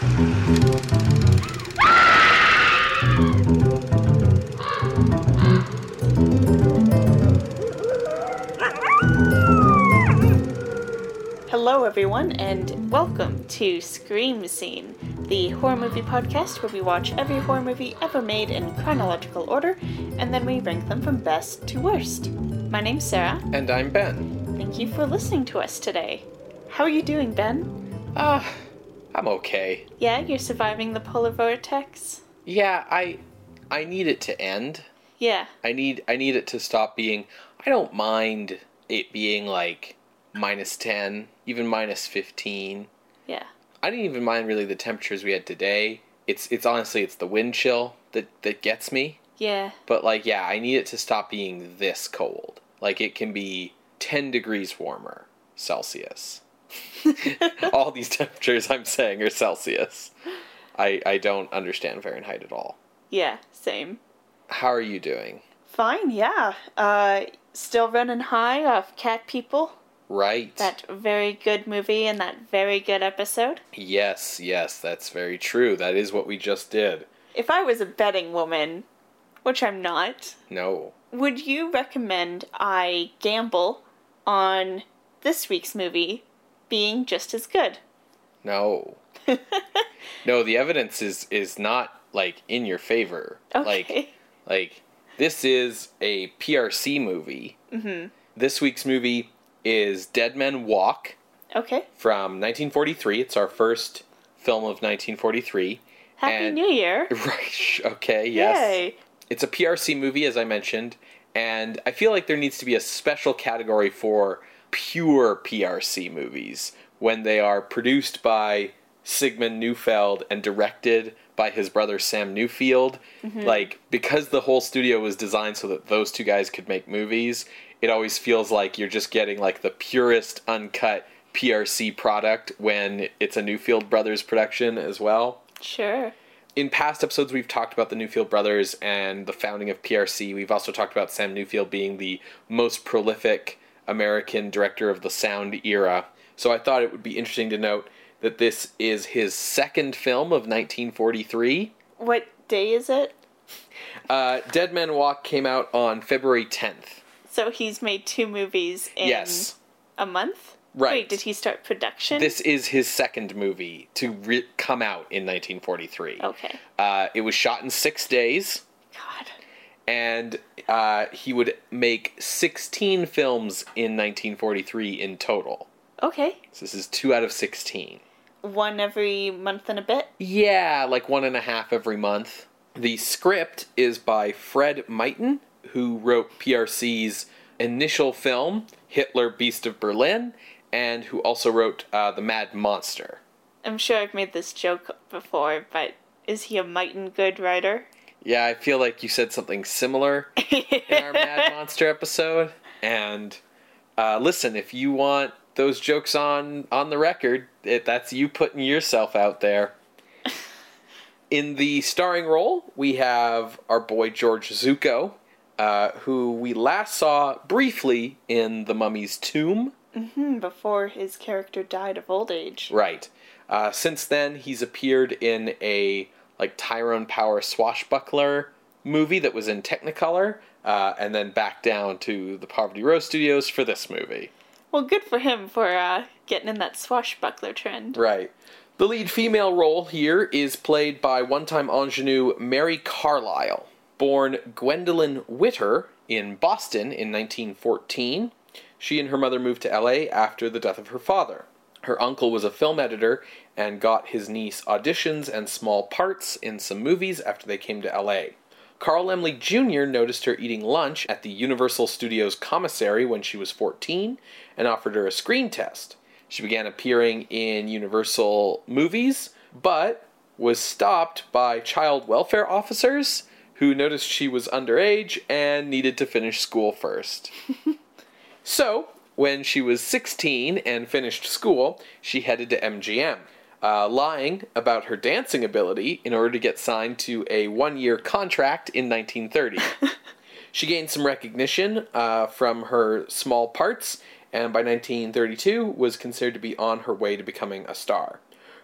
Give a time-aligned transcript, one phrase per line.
[0.00, 0.12] Hello,
[11.82, 14.94] everyone, and welcome to Scream Scene,
[15.26, 19.76] the horror movie podcast where we watch every horror movie ever made in chronological order
[20.18, 22.30] and then we rank them from best to worst.
[22.30, 23.42] My name's Sarah.
[23.52, 24.56] And I'm Ben.
[24.56, 26.22] Thank you for listening to us today.
[26.68, 28.12] How are you doing, Ben?
[28.14, 28.67] Ah, uh,
[29.18, 29.84] I'm okay.
[29.98, 32.20] Yeah, you're surviving the polar vortex?
[32.44, 33.18] Yeah, I
[33.68, 34.82] I need it to end.
[35.18, 35.46] Yeah.
[35.64, 37.24] I need I need it to stop being
[37.66, 39.96] I don't mind it being like
[40.32, 42.86] minus 10, even minus 15.
[43.26, 43.42] Yeah.
[43.82, 46.00] I didn't even mind really the temperatures we had today.
[46.28, 49.18] It's it's honestly it's the wind chill that that gets me.
[49.36, 49.72] Yeah.
[49.86, 52.60] But like yeah, I need it to stop being this cold.
[52.80, 55.26] Like it can be 10 degrees warmer
[55.56, 56.42] Celsius.
[57.72, 60.10] all these temperatures I'm saying are Celsius.
[60.78, 62.78] I I don't understand Fahrenheit at all.
[63.10, 63.98] Yeah, same.
[64.48, 65.40] How are you doing?
[65.66, 66.54] Fine, yeah.
[66.76, 69.72] Uh still running high off cat people.
[70.08, 70.56] Right.
[70.56, 73.60] That very good movie and that very good episode.
[73.74, 75.76] Yes, yes, that's very true.
[75.76, 77.06] That is what we just did.
[77.34, 78.84] If I was a betting woman,
[79.42, 80.34] which I'm not.
[80.48, 80.92] No.
[81.12, 83.82] Would you recommend I gamble
[84.26, 84.82] on
[85.22, 86.24] this week's movie
[86.68, 87.78] being just as good?
[88.44, 88.96] No.
[90.26, 93.38] no, the evidence is is not like in your favor.
[93.54, 93.64] Okay.
[93.66, 94.14] Like
[94.48, 94.82] like
[95.18, 97.56] this is a PRC movie.
[97.72, 98.10] Mhm.
[98.36, 99.30] This week's movie
[99.64, 101.16] is Dead Men Walk.
[101.56, 101.86] Okay.
[101.96, 103.20] From 1943.
[103.20, 104.04] It's our first
[104.36, 105.80] film of 1943.
[106.16, 107.06] Happy and, New Year.
[107.26, 107.80] Right.
[107.84, 108.56] Okay, yes.
[108.56, 108.96] Yay.
[109.30, 110.96] It's a PRC movie, as I mentioned,
[111.34, 116.72] and I feel like there needs to be a special category for pure PRC movies
[116.98, 118.72] when they are produced by
[119.04, 122.98] Sigmund Neufeld and directed by his brother Sam Newfield.
[123.22, 123.40] Mm-hmm.
[123.40, 127.46] Like, because the whole studio was designed so that those two guys could make movies,
[127.80, 133.36] it always feels like you're just getting like the purest uncut PRC product when it's
[133.36, 135.42] a Newfield Brothers production as well.
[135.60, 136.12] Sure.
[136.56, 140.34] In past episodes, we've talked about the Newfield brothers and the founding of PRC.
[140.34, 145.60] We've also talked about Sam Newfield being the most prolific American director of the sound
[145.64, 146.04] era.
[146.36, 147.88] So I thought it would be interesting to note
[148.20, 151.72] that this is his second film of 1943.
[151.96, 153.14] What day is it?
[154.08, 157.00] Uh, Dead Men Walk came out on February 10th.
[157.30, 159.56] So he's made two movies in yes.
[159.96, 160.56] a month?
[160.74, 160.92] Right.
[160.92, 162.20] Wait, did he start production?
[162.20, 166.20] This is his second movie to re- come out in 1943.
[166.22, 166.58] Okay.
[166.78, 168.64] Uh, it was shot in six days.
[168.94, 169.26] God.
[169.88, 170.38] And
[170.68, 175.66] uh, he would make 16 films in 1943 in total.
[176.02, 176.36] Okay.
[176.52, 178.00] So this is two out of 16.
[178.42, 180.08] One every month and a bit?
[180.18, 182.46] Yeah, like one and a half every month.
[182.74, 185.40] The script is by Fred Myton,
[185.72, 187.26] who wrote PRC's
[187.58, 190.34] initial film, Hitler Beast of Berlin,
[190.72, 193.18] and who also wrote uh, The Mad Monster.
[193.64, 195.94] I'm sure I've made this joke before, but
[196.26, 197.86] is he a Myton good writer?
[198.28, 202.52] Yeah, I feel like you said something similar in our Mad Monster episode.
[202.82, 203.34] And
[203.96, 208.60] uh, listen, if you want those jokes on on the record, it, that's you putting
[208.60, 209.72] yourself out there.
[211.30, 215.12] In the starring role, we have our boy George Zucco,
[215.58, 219.72] uh, who we last saw briefly in The Mummy's Tomb.
[219.96, 222.70] Mm-hmm, before his character died of old age.
[222.70, 223.08] Right.
[223.48, 228.50] Uh, since then, he's appeared in a like Tyrone Power swashbuckler
[228.84, 233.48] movie that was in Technicolor, uh, and then back down to the Poverty Row Studios
[233.48, 234.30] for this movie.
[234.70, 237.96] Well, good for him for uh, getting in that swashbuckler trend.
[237.96, 238.30] Right.
[238.76, 243.66] The lead female role here is played by one time ingenue Mary Carlisle.
[243.96, 248.30] Born Gwendolyn Witter in Boston in 1914,
[248.78, 251.46] she and her mother moved to LA after the death of her father.
[251.82, 253.24] Her uncle was a film editor
[253.58, 257.88] and got his niece auditions and small parts in some movies after they came to
[257.88, 258.22] LA.
[258.78, 259.84] Carl Laemmle Jr.
[259.84, 264.18] noticed her eating lunch at the Universal Studios commissary when she was 14
[264.56, 265.96] and offered her a screen test.
[266.28, 269.30] She began appearing in Universal movies,
[269.60, 270.06] but
[270.38, 273.24] was stopped by child welfare officers
[273.54, 277.32] who noticed she was underage and needed to finish school first.
[278.44, 283.18] so, when she was 16 and finished school, she headed to MGM,
[283.62, 287.98] uh, lying about her dancing ability in order to get signed to a one year
[287.98, 289.58] contract in 1930.
[290.52, 294.02] she gained some recognition uh, from her small parts
[294.32, 298.20] and by 1932 was considered to be on her way to becoming a star.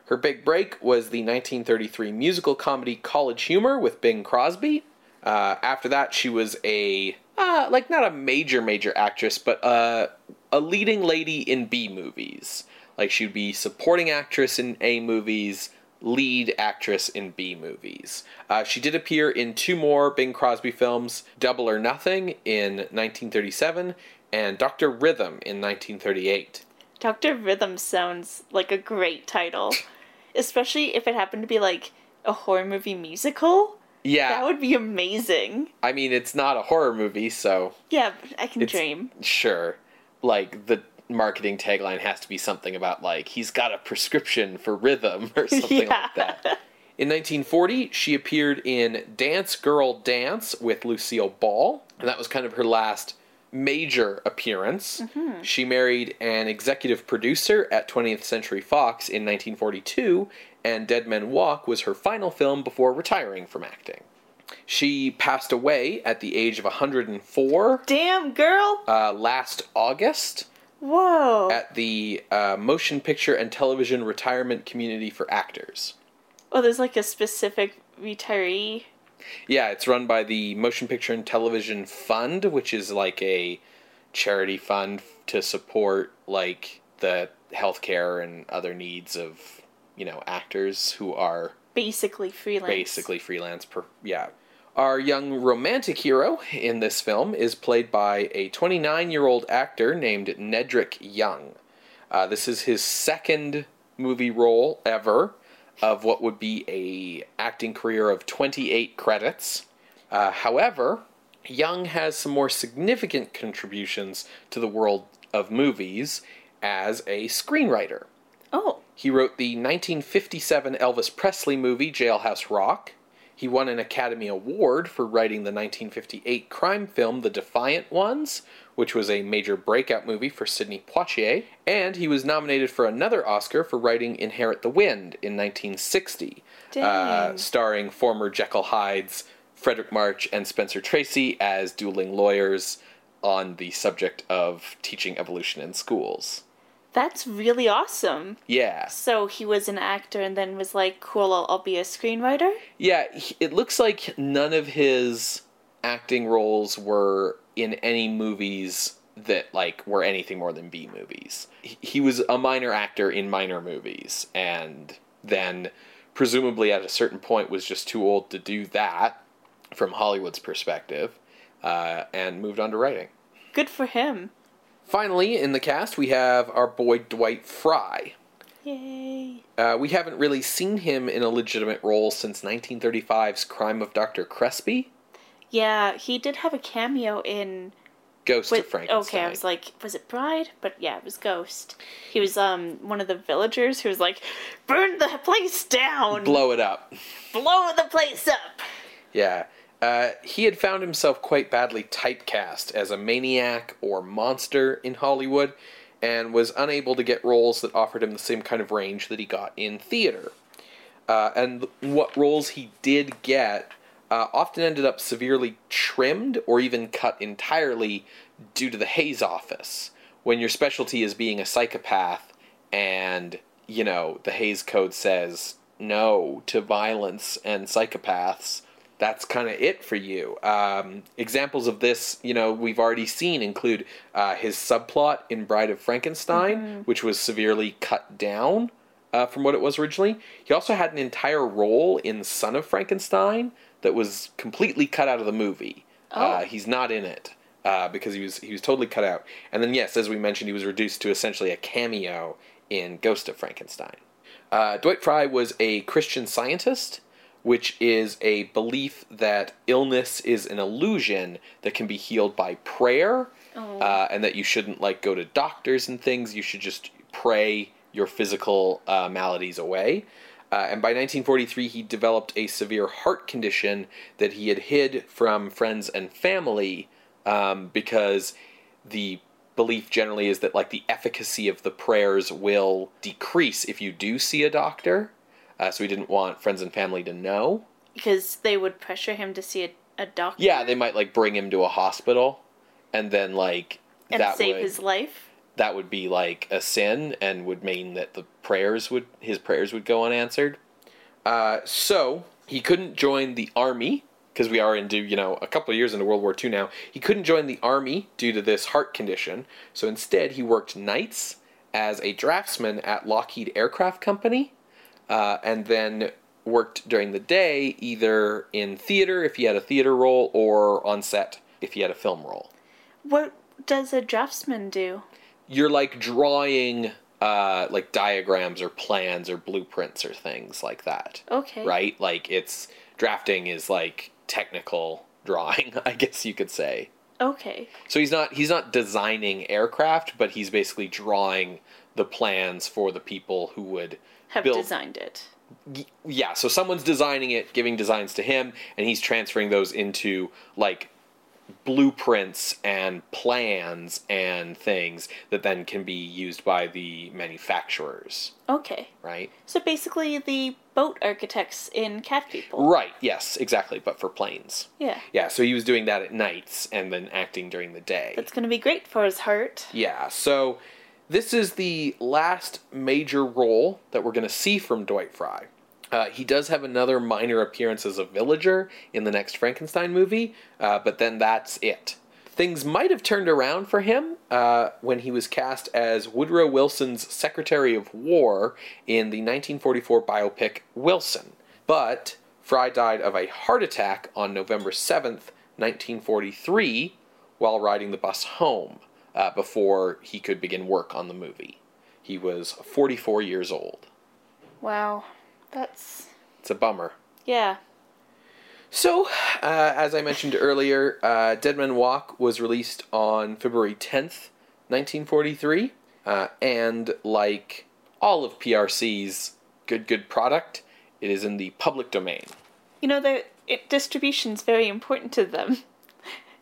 [0.07, 4.85] Her big break was the 1933 musical comedy College Humor with Bing Crosby.
[5.23, 10.09] Uh, after that, she was a uh, like not a major major actress, but uh,
[10.53, 12.65] a leading lady in B movies.
[12.99, 15.71] Like she'd be supporting actress in A movies,
[16.01, 18.25] lead actress in B movies.
[18.49, 23.95] Uh, she did appear in two more Bing Crosby films: Double or Nothing in 1937
[24.33, 26.65] and Doctor Rhythm in 1938.
[27.01, 27.35] Dr.
[27.35, 29.75] Rhythm sounds like a great title,
[30.35, 31.93] especially if it happened to be like
[32.25, 33.77] a horror movie musical.
[34.03, 35.69] Yeah, That would be amazing.
[35.83, 39.11] I mean it's not a horror movie, so Yeah, but I can dream.
[39.21, 39.77] sure.
[40.23, 44.75] Like the marketing tagline has to be something about like he's got a prescription for
[44.75, 45.89] rhythm or something Yeah.
[45.89, 46.45] like that.
[46.97, 52.47] In 1940, she appeared in Dance Girl Dance with Lucille Ball, and that was kind
[52.47, 53.17] of her last
[53.51, 55.03] major appearance.
[55.43, 60.29] She married an executive producer at 20th Century Fox in 1942,
[60.65, 64.01] and Dead Men Walk was her final film before retiring from acting.
[64.67, 68.83] She passed away at the age of 104 Damn, girl!
[68.87, 70.47] uh, last August
[70.85, 71.49] Whoa!
[71.51, 75.95] at the uh, Motion Picture and Television Retirement Community for Actors.
[76.53, 78.85] oh, there's like a specific retiree.
[79.49, 83.59] Yeah, it's run by the Motion Picture and Television Fund, which is like a
[84.13, 89.63] charity fund to support like the healthcare and other needs of
[89.97, 92.69] you know actors who are Basically freelance.
[92.69, 93.65] basically freelance.
[93.65, 94.29] Per- yeah.
[94.77, 99.95] Our young romantic hero in this film is played by a 29 year old actor
[99.95, 101.55] named Nedrick Young.
[102.11, 103.67] Uh, this is his second
[103.97, 105.35] movie role ever
[105.81, 109.67] of what would be a acting career of 28 credits.
[110.11, 111.03] Uh, however,
[111.47, 116.21] Young has some more significant contributions to the world of movies
[116.63, 118.07] as a screenwriter.
[118.53, 122.93] Oh, He wrote the 1957 Elvis Presley movie Jailhouse Rock.
[123.37, 128.43] He won an Academy Award for writing the 1958 crime film The Defiant Ones,
[128.77, 131.45] which was a major breakout movie for Sidney Poitier.
[131.67, 136.45] And he was nominated for another Oscar for writing Inherit the Wind in 1960,
[136.77, 139.25] uh, starring former Jekyll Hydes,
[139.61, 142.79] Fredric March, and Spencer Tracy as dueling lawyers
[143.23, 146.45] on the subject of teaching evolution in schools.
[146.95, 148.37] That's really awesome.
[148.47, 148.89] Yeah.
[148.89, 152.51] So he was an actor and then was like, cool, I'll, I'll be a screenwriter?
[152.79, 155.43] Yeah, he- it looks like none of his
[155.83, 161.47] acting roles were in any movies that like were anything more than B movies.
[161.63, 165.71] He, he was a minor actor in minor movies and then
[166.15, 169.23] presumably at a certain point was just too old to do that
[169.75, 171.19] from Hollywood's perspective
[171.63, 173.09] uh, and moved on to writing.
[173.53, 174.31] Good for him.
[174.95, 178.15] Finally, in the cast, we have our boy Dwight Frye.
[178.63, 179.43] Yay.
[179.59, 184.25] Uh, we haven't really seen him in a legitimate role since 1935's Crime of Dr.
[184.25, 184.93] Crespi.
[185.51, 187.73] Yeah, he did have a cameo in.
[188.25, 189.01] Ghost Wait, of Frankenstein.
[189.01, 190.51] okay, I was like, was it Bride?
[190.61, 191.75] But yeah, it was Ghost.
[192.13, 194.23] He was um one of the villagers who was like,
[194.69, 196.95] burn the place down, Blow it up.
[197.33, 198.63] blow the place up.
[199.13, 199.47] Yeah.
[199.83, 205.53] Uh, he had found himself quite badly typecast as a maniac or monster in Hollywood
[206.01, 209.19] and was unable to get roles that offered him the same kind of range that
[209.19, 210.33] he got in theater.
[211.09, 213.73] Uh, and what roles he did get
[214.11, 218.05] uh, often ended up severely trimmed or even cut entirely
[218.55, 219.91] due to the Hays office.
[220.23, 222.33] When your specialty is being a psychopath
[222.73, 228.63] and, you know, the Hays Code says no to violence and psychopaths,
[228.99, 230.39] that's kind of it for you.
[230.43, 233.85] Um, examples of this, you know, we've already seen include
[234.15, 238.71] uh, his subplot in Bride of Frankenstein, which was severely cut down
[239.13, 240.19] uh, from what it was originally.
[240.45, 245.21] He also had an entire role in Son of Frankenstein that was completely cut out
[245.21, 245.85] of the movie.
[246.11, 246.45] Uh, Oh.
[246.45, 247.35] he's not in it
[247.65, 249.25] uh, because he was he was totally cut out.
[249.51, 252.37] And then yes, as we mentioned, he was reduced to essentially a cameo
[252.71, 253.97] in Ghost of Frankenstein.
[254.53, 257.01] Uh, Dwight Frye was a Christian scientist,
[257.45, 263.29] which is a belief that illness is an illusion that can be healed by prayer,
[263.55, 266.35] uh, and that you shouldn't like go to doctors and things.
[266.35, 270.05] You should just pray your physical uh, maladies away.
[270.51, 273.87] Uh, and by 1943, he developed a severe heart condition
[274.19, 276.89] that he had hid from friends and family
[277.27, 278.35] um, because
[278.85, 279.21] the
[279.57, 284.19] belief generally is that like the efficacy of the prayers will decrease if you do
[284.19, 285.11] see a doctor.
[285.59, 287.65] Uh, so he didn't want friends and family to know.
[287.95, 291.37] Because they would pressure him to see a, a doctor Yeah, they might like bring
[291.37, 292.41] him to a hospital,
[292.93, 293.79] and then like
[294.11, 295.31] and that save would his life.
[295.57, 299.73] that would be like a sin and would mean that the prayers would his prayers
[299.73, 300.59] would go unanswered.
[301.25, 305.73] Uh, so he couldn't join the army because we are into you know a couple
[305.73, 306.69] of years into World War II now.
[306.91, 309.47] He couldn't join the army due to this heart condition.
[309.73, 311.37] So instead, he worked nights
[311.73, 314.53] as a draftsman at Lockheed Aircraft Company,
[315.09, 316.11] uh, and then
[316.45, 321.03] worked during the day either in theater if he had a theater role or on
[321.03, 322.51] set if he had a film role.
[323.03, 323.33] What
[323.67, 325.03] does a draftsman do?
[325.49, 331.23] You're like drawing uh, like diagrams or plans or blueprints or things like that.
[331.31, 331.65] Okay.
[331.65, 331.99] Right?
[332.01, 336.91] Like it's drafting is like technical drawing, I guess you could say.
[337.21, 337.69] Okay.
[337.89, 341.61] So he's not he's not designing aircraft, but he's basically drawing
[341.97, 343.99] the plans for the people who would
[344.35, 345.29] Have build designed it.
[346.05, 350.91] Yeah, so someone's designing it, giving designs to him, and he's transferring those into like
[351.65, 358.89] blueprints and plans and things that then can be used by the manufacturers, Okay.
[359.03, 359.31] right?
[359.47, 362.67] So basically, the boat architects in Cat People.
[362.69, 364.69] Right, yes, exactly, but for planes.
[364.79, 364.99] Yeah.
[365.13, 368.15] Yeah, so he was doing that at nights and then acting during the day.
[368.17, 369.67] That's going to be great for his heart.
[369.73, 370.59] Yeah, so
[371.09, 375.47] this is the last major role that we're going to see from Dwight Frye.
[375.93, 380.35] Uh, he does have another minor appearance as a villager in the next Frankenstein movie,
[380.59, 381.97] uh, but then that's it.
[382.25, 387.07] Things might have turned around for him uh, when he was cast as Woodrow Wilson's
[387.13, 388.57] Secretary of War
[388.89, 391.35] in the 1944 biopic Wilson.
[391.69, 396.97] But Frye died of a heart attack on November 7th, 1943,
[397.39, 398.81] while riding the bus home
[399.15, 401.59] uh, before he could begin work on the movie.
[402.03, 403.87] He was 44 years old.
[404.61, 405.05] Wow.
[405.51, 406.09] That's.
[406.41, 406.93] It's a bummer.
[407.25, 407.57] Yeah.
[408.71, 409.07] So,
[409.43, 414.31] uh, as I mentioned earlier, uh, Dead Men Walk was released on February 10th,
[414.69, 415.73] 1943.
[416.05, 417.67] Uh, and like
[418.01, 420.63] all of PRC's good, good product,
[421.01, 422.25] it is in the public domain.
[422.83, 425.59] You know, the it, distribution's very important to them.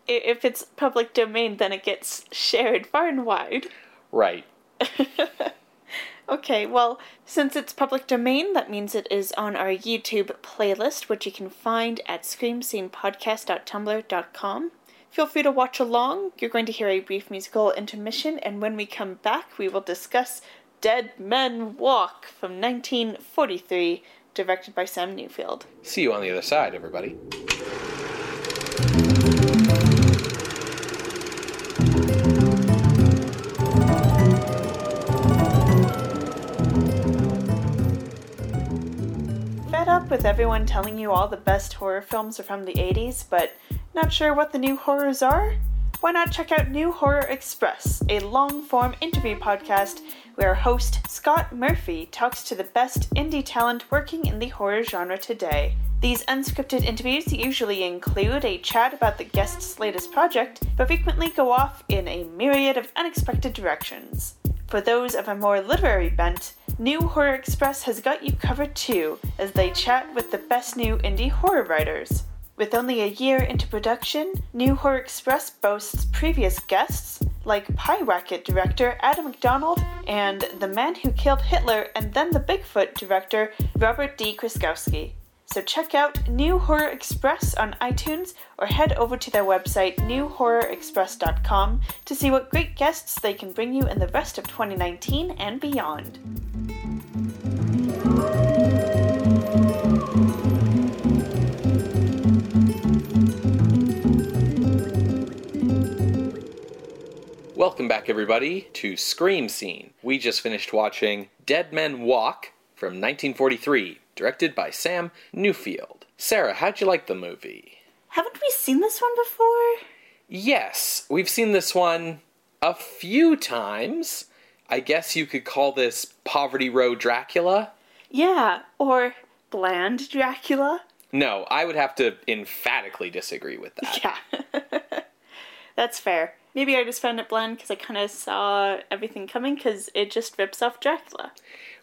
[0.07, 3.69] If it's public domain, then it gets shared far and wide.
[4.11, 4.45] Right.
[6.29, 11.27] Okay, well, since it's public domain, that means it is on our YouTube playlist, which
[11.27, 14.71] you can find at screamscenepodcast.tumblr.com.
[15.11, 16.33] Feel free to watch along.
[16.39, 19.83] You're going to hear a brief musical intermission, and when we come back, we will
[19.83, 20.41] discuss
[20.81, 25.65] Dead Men Walk from 1943, directed by Sam Newfield.
[25.83, 27.19] See you on the other side, everybody.
[40.13, 43.57] With everyone telling you all the best horror films are from the 80s, but
[43.95, 45.55] not sure what the new horrors are?
[46.01, 50.01] Why not check out New Horror Express, a long form interview podcast
[50.35, 55.17] where host Scott Murphy talks to the best indie talent working in the horror genre
[55.17, 55.77] today.
[56.03, 61.51] These unscripted interviews usually include a chat about the guest's latest project, but frequently go
[61.51, 64.35] off in a myriad of unexpected directions.
[64.67, 69.17] For those of a more literary bent, New Horror Express has got you covered too,
[69.39, 72.25] as they chat with the best new indie horror writers.
[72.57, 78.99] With only a year into production, New Horror Express boasts previous guests like Pyewacket director
[79.01, 84.37] Adam McDonald and The Man Who Killed Hitler and Then the Bigfoot director Robert D.
[84.37, 85.13] Krzykowski.
[85.47, 91.81] So check out New Horror Express on iTunes or head over to their website newhorrorexpress.com
[92.07, 95.61] to see what great guests they can bring you in the rest of 2019 and
[95.61, 96.42] beyond.
[107.63, 109.91] Welcome back, everybody, to Scream Scene.
[110.03, 115.99] We just finished watching Dead Men Walk from 1943, directed by Sam Newfield.
[116.19, 117.79] Sarah, how'd you like the movie?
[118.09, 119.87] Haven't we seen this one before?
[120.29, 122.21] Yes, we've seen this one
[122.61, 124.25] a few times.
[124.69, 127.71] I guess you could call this Poverty Row Dracula.
[128.11, 129.15] Yeah, or
[129.51, 130.81] Bland Dracula?
[131.13, 134.01] No, I would have to emphatically disagree with that.
[134.53, 134.81] Yeah.
[135.77, 136.35] That's fair.
[136.55, 140.11] Maybe I just found it bland because I kind of saw everything coming because it
[140.11, 141.33] just rips off Dracula.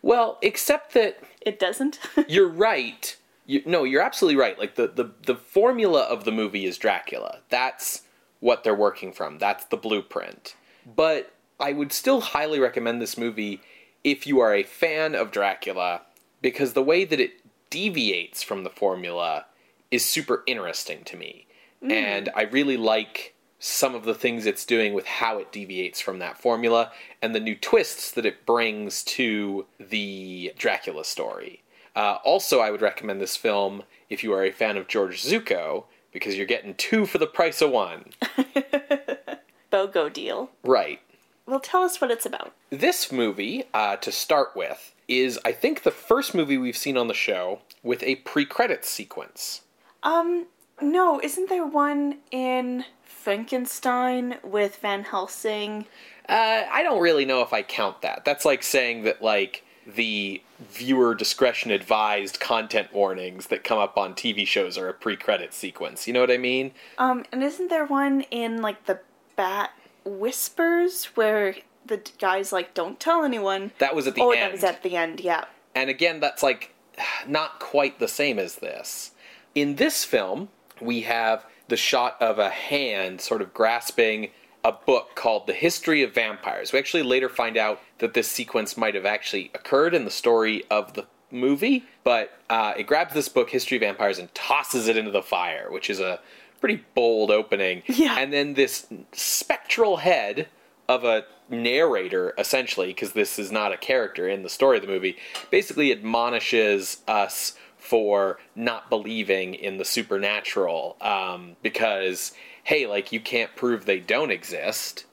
[0.01, 1.99] Well, except that It doesn't.
[2.27, 3.15] you're right.
[3.45, 4.59] You, no, you're absolutely right.
[4.59, 7.39] Like the, the the formula of the movie is Dracula.
[7.49, 8.03] That's
[8.39, 9.39] what they're working from.
[9.39, 10.55] That's the blueprint.
[10.85, 13.61] But I would still highly recommend this movie
[14.03, 16.01] if you are a fan of Dracula
[16.41, 19.45] because the way that it deviates from the formula
[19.91, 21.47] is super interesting to me.
[21.83, 21.91] Mm.
[21.91, 26.19] And I really like some of the things it's doing with how it deviates from
[26.19, 31.61] that formula and the new twists that it brings to the Dracula story.
[31.95, 35.83] Uh, also, I would recommend this film if you are a fan of George Zucco
[36.13, 38.05] because you're getting two for the price of one.
[39.71, 40.49] BOGO deal.
[40.63, 41.01] Right.
[41.45, 42.53] Well, tell us what it's about.
[42.69, 47.07] This movie, uh, to start with, is I think the first movie we've seen on
[47.07, 49.61] the show with a pre-credits sequence.
[50.03, 50.45] Um,
[50.81, 52.85] no, isn't there one in
[53.19, 55.85] Frankenstein with Van Helsing?
[56.27, 58.23] Uh, I don't really know if I count that.
[58.23, 64.13] That's like saying that like the viewer discretion advised content warnings that come up on
[64.13, 66.07] TV shows are a pre-credit sequence.
[66.07, 66.71] You know what I mean?
[66.97, 68.99] Um, and isn't there one in like the
[69.35, 69.71] Bat
[70.05, 74.41] Whispers where the guy's like, "Don't tell anyone." That was at the oh, end.
[74.41, 75.19] that was at the end.
[75.19, 75.45] Yeah.
[75.75, 76.73] And again, that's like
[77.27, 79.11] not quite the same as this.
[79.55, 80.49] In this film,
[80.79, 84.31] we have the shot of a hand sort of grasping
[84.63, 86.73] a book called The History of Vampires.
[86.73, 90.63] We actually later find out that this sequence might have actually occurred in the story
[90.69, 94.97] of the movie, but uh, it grabs this book, History of Vampires, and tosses it
[94.97, 96.19] into the fire, which is a
[96.59, 97.83] pretty bold opening.
[97.85, 98.17] Yeah.
[98.17, 100.49] And then this spectral head
[100.89, 104.89] of a narrator, essentially, because this is not a character in the story of the
[104.89, 105.17] movie,
[105.51, 107.55] basically admonishes us
[107.89, 114.29] for not believing in the supernatural um, because, hey, like, you can't prove they don't
[114.29, 115.05] exist.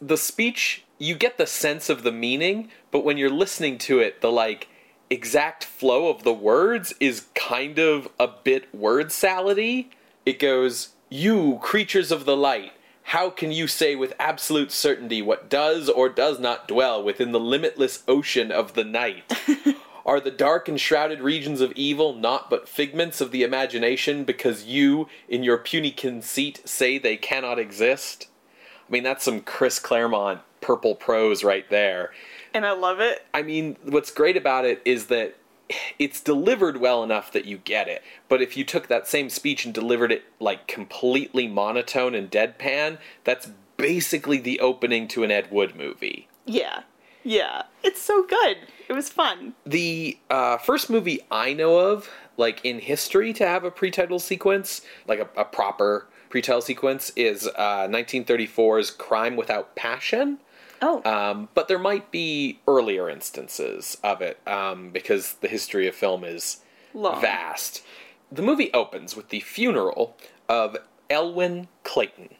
[0.00, 4.22] The speech, you get the sense of the meaning, but when you're listening to it,
[4.22, 4.68] the, like,
[5.10, 9.88] exact flow of the words is kind of a bit word salady.
[10.24, 12.72] It goes, You, creatures of the light,
[13.02, 17.40] how can you say with absolute certainty what does or does not dwell within the
[17.40, 19.30] limitless ocean of the night?
[20.04, 24.64] Are the dark and shrouded regions of evil not but figments of the imagination because
[24.64, 28.28] you, in your puny conceit, say they cannot exist?
[28.88, 32.12] I mean, that's some Chris Claremont purple prose right there.
[32.54, 33.26] And I love it.
[33.32, 35.36] I mean, what's great about it is that
[35.98, 38.02] it's delivered well enough that you get it.
[38.28, 42.98] But if you took that same speech and delivered it like completely monotone and deadpan,
[43.24, 46.28] that's basically the opening to an Ed Wood movie.
[46.44, 46.82] Yeah.
[47.24, 47.62] Yeah.
[47.82, 48.58] It's so good.
[48.88, 49.54] It was fun.
[49.64, 54.82] The uh, first movie I know of, like in history, to have a pre-title sequence,
[55.06, 60.38] like a, a proper pre-title sequence, is uh, 1934's Crime Without Passion.
[60.80, 61.00] Oh.
[61.04, 66.24] Um, but there might be earlier instances of it um, because the history of film
[66.24, 66.58] is
[66.92, 67.20] Long.
[67.20, 67.82] vast.
[68.30, 70.16] The movie opens with the funeral
[70.48, 70.76] of
[71.08, 72.30] Elwyn Clayton.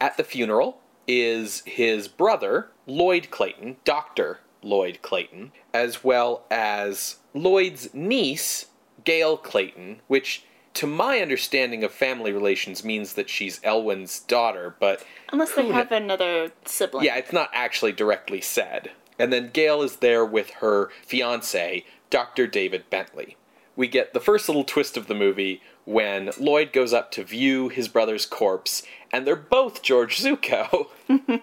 [0.00, 4.40] At the funeral is his brother, Lloyd Clayton, Dr.
[4.62, 8.66] Lloyd Clayton, as well as Lloyd's niece,
[9.04, 10.44] Gail Clayton, which
[10.74, 15.92] to my understanding of family relations means that she's Elwyn's daughter, but Unless they have
[15.92, 17.04] another sibling.
[17.04, 18.90] yeah, it's not actually directly said.
[19.18, 22.46] And then Gail is there with her fiance, Dr.
[22.48, 23.36] David Bentley.
[23.76, 27.68] We get the first little twist of the movie when Lloyd goes up to view
[27.68, 30.86] his brother's corpse, and they're both George Zucco.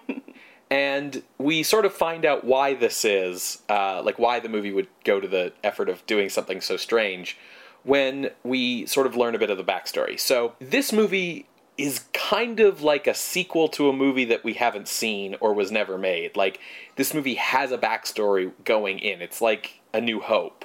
[0.72, 4.88] and we sort of find out why this is, uh, like why the movie would
[5.04, 7.36] go to the effort of doing something so strange,
[7.82, 10.18] when we sort of learn a bit of the backstory.
[10.18, 14.88] So, this movie is kind of like a sequel to a movie that we haven't
[14.88, 16.36] seen or was never made.
[16.36, 16.58] Like,
[16.96, 19.20] this movie has a backstory going in.
[19.20, 20.64] It's like A New Hope.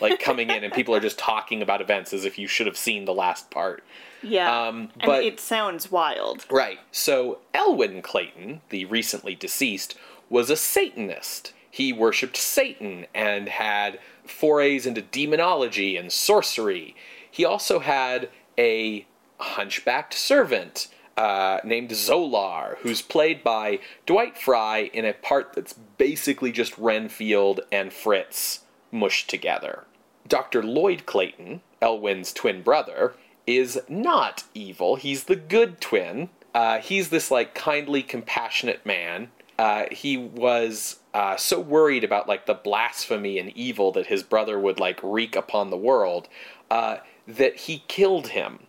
[0.00, 2.76] Like coming in and people are just talking about events as if you should have
[2.76, 3.82] seen the last part.
[4.22, 4.66] Yeah.
[4.66, 6.46] Um, and but- it sounds wild.
[6.50, 6.78] Right.
[6.92, 9.96] So Elwyn Clayton, the recently deceased,
[10.28, 11.52] was a Satanist.
[11.70, 16.96] He worshipped Satan and had forays into demonology and sorcery.
[17.30, 19.06] He also had a
[19.38, 26.52] hunchbacked servant uh, named Zolar, who's played by Dwight Frye in a part that's basically
[26.52, 28.60] just Renfield and Fritz
[28.92, 29.84] mushed together.
[30.28, 30.62] Dr.
[30.62, 33.14] Lloyd Clayton, Elwyn's twin brother,
[33.46, 34.96] is not evil.
[34.96, 36.28] He's the good twin.
[36.54, 39.30] Uh, he's this like kindly, compassionate man.
[39.58, 44.58] Uh, he was uh, so worried about like the blasphemy and evil that his brother
[44.58, 46.28] would like wreak upon the world
[46.70, 48.60] uh, that he killed him.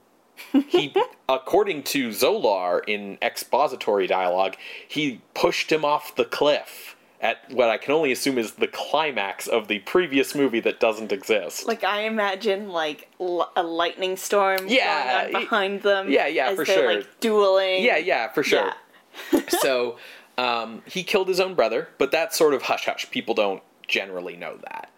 [0.69, 0.95] He,
[1.27, 4.55] according to Zolar in expository dialogue,
[4.87, 9.47] he pushed him off the cliff at what I can only assume is the climax
[9.47, 11.67] of the previous movie that doesn't exist.
[11.67, 16.09] Like I imagine, like l- a lightning storm Yeah, going on behind them.
[16.09, 16.95] yeah, yeah, for sure.
[16.97, 17.83] Like dueling.
[17.83, 18.71] Yeah, yeah, for sure.
[19.49, 19.97] so
[20.37, 23.09] um, he killed his own brother, but that's sort of hush hush.
[23.11, 24.89] People don't generally know that.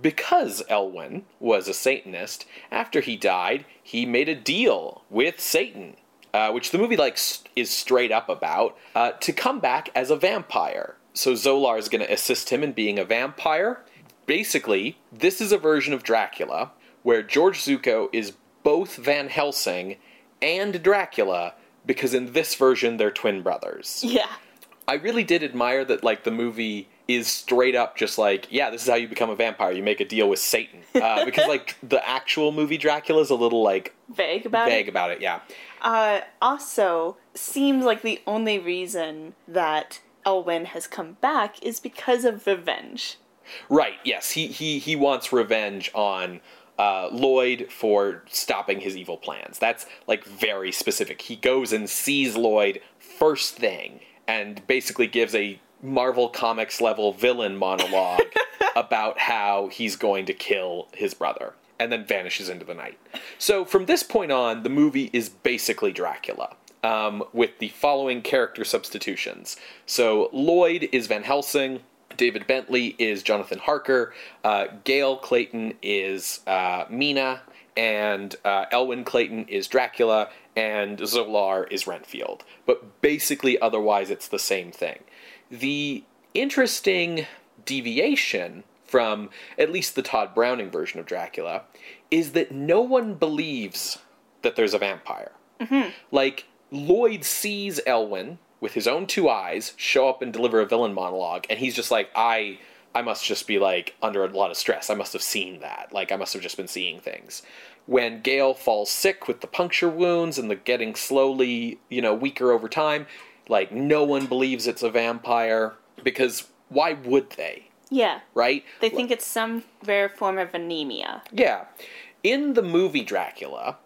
[0.00, 5.96] Because Elwyn was a Satanist, after he died, he made a deal with Satan.
[6.34, 10.10] uh, which the movie like s- is straight up about, uh, to come back as
[10.10, 10.94] a vampire.
[11.16, 13.80] So Zolar is going to assist him in being a vampire.
[14.26, 19.96] Basically, this is a version of Dracula where George Zucco is both Van Helsing
[20.42, 21.54] and Dracula
[21.86, 24.02] because in this version they're twin brothers.
[24.04, 24.28] Yeah.
[24.88, 28.82] I really did admire that like the movie is straight up just like yeah this
[28.82, 31.76] is how you become a vampire you make a deal with Satan uh, because like
[31.80, 34.90] the actual movie Dracula is a little like Vague about vague it.
[34.90, 35.40] about it yeah
[35.82, 42.46] Uh, also, seems like the only reason that Elwyn has come back is because of
[42.46, 43.16] revenge.
[43.70, 46.40] right yes he he he wants revenge on
[46.78, 52.36] uh, Lloyd for stopping his evil plans that's like very specific he goes and sees
[52.36, 58.20] Lloyd first thing and basically gives a Marvel Comics level villain monologue
[58.76, 62.98] about how he's going to kill his brother and then vanishes into the night.
[63.38, 66.56] So from this point on, the movie is basically Dracula.
[66.84, 69.56] Um, with the following character substitutions.
[69.86, 71.80] So Lloyd is Van Helsing,
[72.16, 77.40] David Bentley is Jonathan Harker, uh, Gail Clayton is uh, Mina,
[77.76, 82.44] and uh, Elwyn Clayton is Dracula, and Zolar is Renfield.
[82.64, 85.00] But basically, otherwise, it's the same thing.
[85.50, 87.26] The interesting
[87.64, 91.64] deviation from at least the Tod Browning version of Dracula
[92.10, 93.98] is that no one believes
[94.42, 95.32] that there's a vampire.
[96.10, 100.94] Like, Lloyd sees Elwyn with his own two eyes show up and deliver a villain
[100.94, 102.58] monologue, and he's just like, I.
[102.94, 104.88] I must just be like under a lot of stress.
[104.88, 105.92] I must have seen that.
[105.92, 107.42] Like I must have just been seeing things.
[107.84, 112.52] When Gail falls sick with the puncture wounds and the getting slowly, you know, weaker
[112.52, 113.06] over time,
[113.50, 117.68] like no one believes it's a vampire because why would they?
[117.90, 118.20] Yeah.
[118.32, 118.64] Right?
[118.80, 121.22] They think it's some rare form of anemia.
[121.30, 121.66] Yeah.
[122.22, 123.76] In the movie Dracula,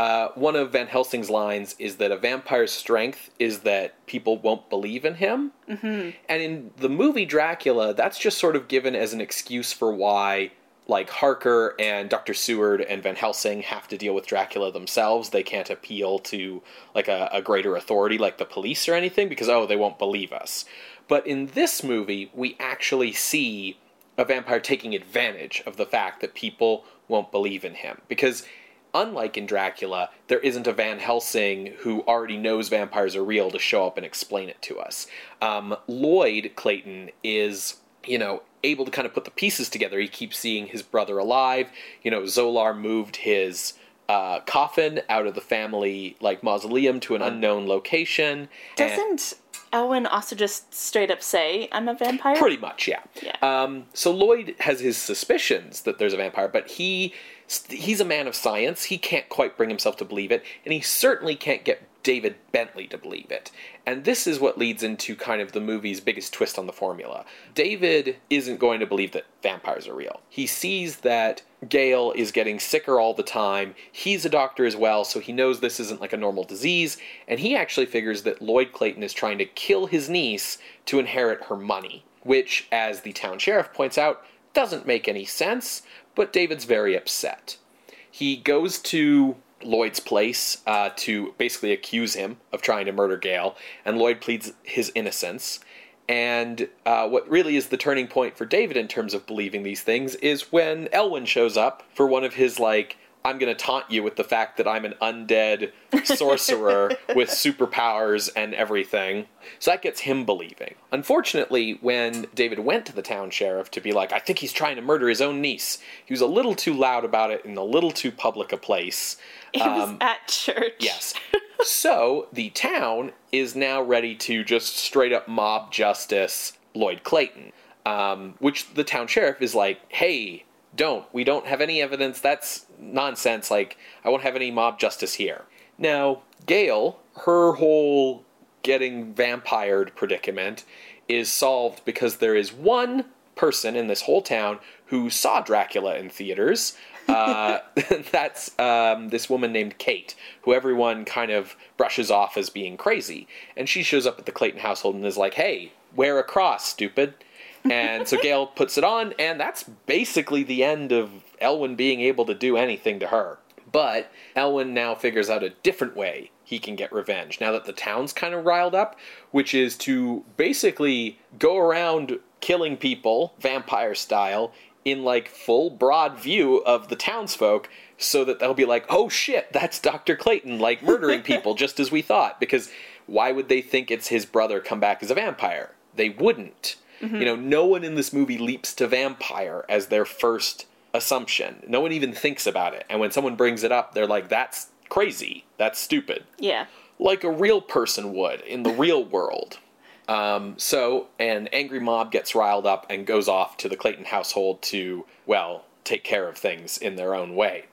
[0.00, 4.70] uh, one of Van Helsing's lines is that a vampire's strength is that people won't
[4.70, 5.52] believe in him.
[5.68, 6.16] Mm-hmm.
[6.26, 10.52] And in the movie Dracula, that's just sort of given as an excuse for why,
[10.88, 12.32] like, Harker and Dr.
[12.32, 15.28] Seward and Van Helsing have to deal with Dracula themselves.
[15.28, 16.62] They can't appeal to,
[16.94, 20.32] like, a, a greater authority like the police or anything because, oh, they won't believe
[20.32, 20.64] us.
[21.08, 23.76] But in this movie, we actually see
[24.16, 28.00] a vampire taking advantage of the fact that people won't believe in him.
[28.08, 28.46] Because,
[28.94, 33.58] unlike in Dracula, there isn't a Van Helsing who already knows vampires are real to
[33.58, 35.06] show up and explain it to us.
[35.40, 37.76] Um, Lloyd Clayton is,
[38.06, 39.98] you know, able to kind of put the pieces together.
[39.98, 41.68] He keeps seeing his brother alive.
[42.02, 43.74] You know, Zolar moved his.
[44.08, 48.48] Uh, coffin out of the family like mausoleum to an unknown location.
[48.74, 49.34] Doesn't
[49.72, 52.36] Elwyn also just straight up say, I'm a vampire?
[52.36, 53.00] Pretty much, yeah.
[53.22, 53.36] Yeah.
[53.40, 57.14] Um, so Lloyd has his suspicions that there's a vampire, but he
[57.68, 58.84] he's a man of science.
[58.84, 62.86] He can't quite bring himself to believe it, and he certainly can't get David Bentley
[62.86, 63.50] to believe it.
[63.84, 67.24] And this is what leads into kind of the movie's biggest twist on the formula.
[67.54, 70.20] David isn't going to believe that vampires are real.
[70.28, 73.74] He sees that Gail is getting sicker all the time.
[73.92, 76.96] He's a doctor as well, so he knows this isn't like a normal disease,
[77.28, 81.44] and he actually figures that Lloyd Clayton is trying to kill his niece to inherit
[81.44, 85.82] her money, which, as the town sheriff points out, doesn't make any sense,
[86.14, 87.56] but David's very upset.
[88.10, 93.56] He goes to Lloyd's place uh, to basically accuse him of trying to murder Gail,
[93.84, 95.60] and Lloyd pleads his innocence.
[96.08, 99.82] And uh, what really is the turning point for David in terms of believing these
[99.82, 103.90] things is when Elwyn shows up for one of his, like, I'm going to taunt
[103.90, 105.72] you with the fact that I'm an undead
[106.04, 109.26] sorcerer with superpowers and everything.
[109.58, 110.74] So that gets him believing.
[110.90, 114.76] Unfortunately, when David went to the town sheriff to be like, I think he's trying
[114.76, 117.64] to murder his own niece, he was a little too loud about it in a
[117.64, 119.16] little too public a place.
[119.52, 120.74] It was at church.
[120.78, 121.14] Yes.
[121.62, 127.52] so the town is now ready to just straight up mob justice Lloyd Clayton,
[127.84, 131.04] um, which the town sheriff is like, hey, don't.
[131.12, 132.20] We don't have any evidence.
[132.20, 133.50] That's nonsense.
[133.50, 135.44] Like, I won't have any mob justice here.
[135.78, 138.24] Now, Gail, her whole
[138.62, 140.64] getting vampired predicament
[141.08, 146.10] is solved because there is one person in this whole town who saw Dracula in
[146.10, 146.76] theaters.
[147.08, 147.58] Uh,
[148.12, 153.26] that's um, this woman named Kate, who everyone kind of brushes off as being crazy.
[153.56, 156.66] And she shows up at the Clayton household and is like, hey, wear a cross,
[156.66, 157.14] stupid.
[157.64, 161.10] And so Gail puts it on, and that's basically the end of
[161.40, 163.38] Elwyn being able to do anything to her.
[163.72, 167.72] But Elwyn now figures out a different way he can get revenge now that the
[167.72, 168.98] town's kind of riled up,
[169.30, 174.52] which is to basically go around killing people, vampire style,
[174.84, 179.52] in like full broad view of the townsfolk so that they'll be like, oh shit,
[179.52, 180.16] that's Dr.
[180.16, 182.40] Clayton, like murdering people just as we thought.
[182.40, 182.70] Because
[183.06, 185.72] why would they think it's his brother come back as a vampire?
[185.94, 186.76] They wouldn't.
[187.00, 187.16] Mm-hmm.
[187.16, 191.62] You know, no one in this movie leaps to vampire as their first assumption.
[191.68, 192.84] No one even thinks about it.
[192.88, 195.44] And when someone brings it up, they're like, that's crazy.
[195.56, 196.66] That's stupid Yeah.
[196.98, 199.58] like a real person would in the real world.
[200.08, 204.60] Um, so, an angry mob gets riled up and goes off to the Clayton household
[204.62, 207.66] to, well, take care of things in their own way.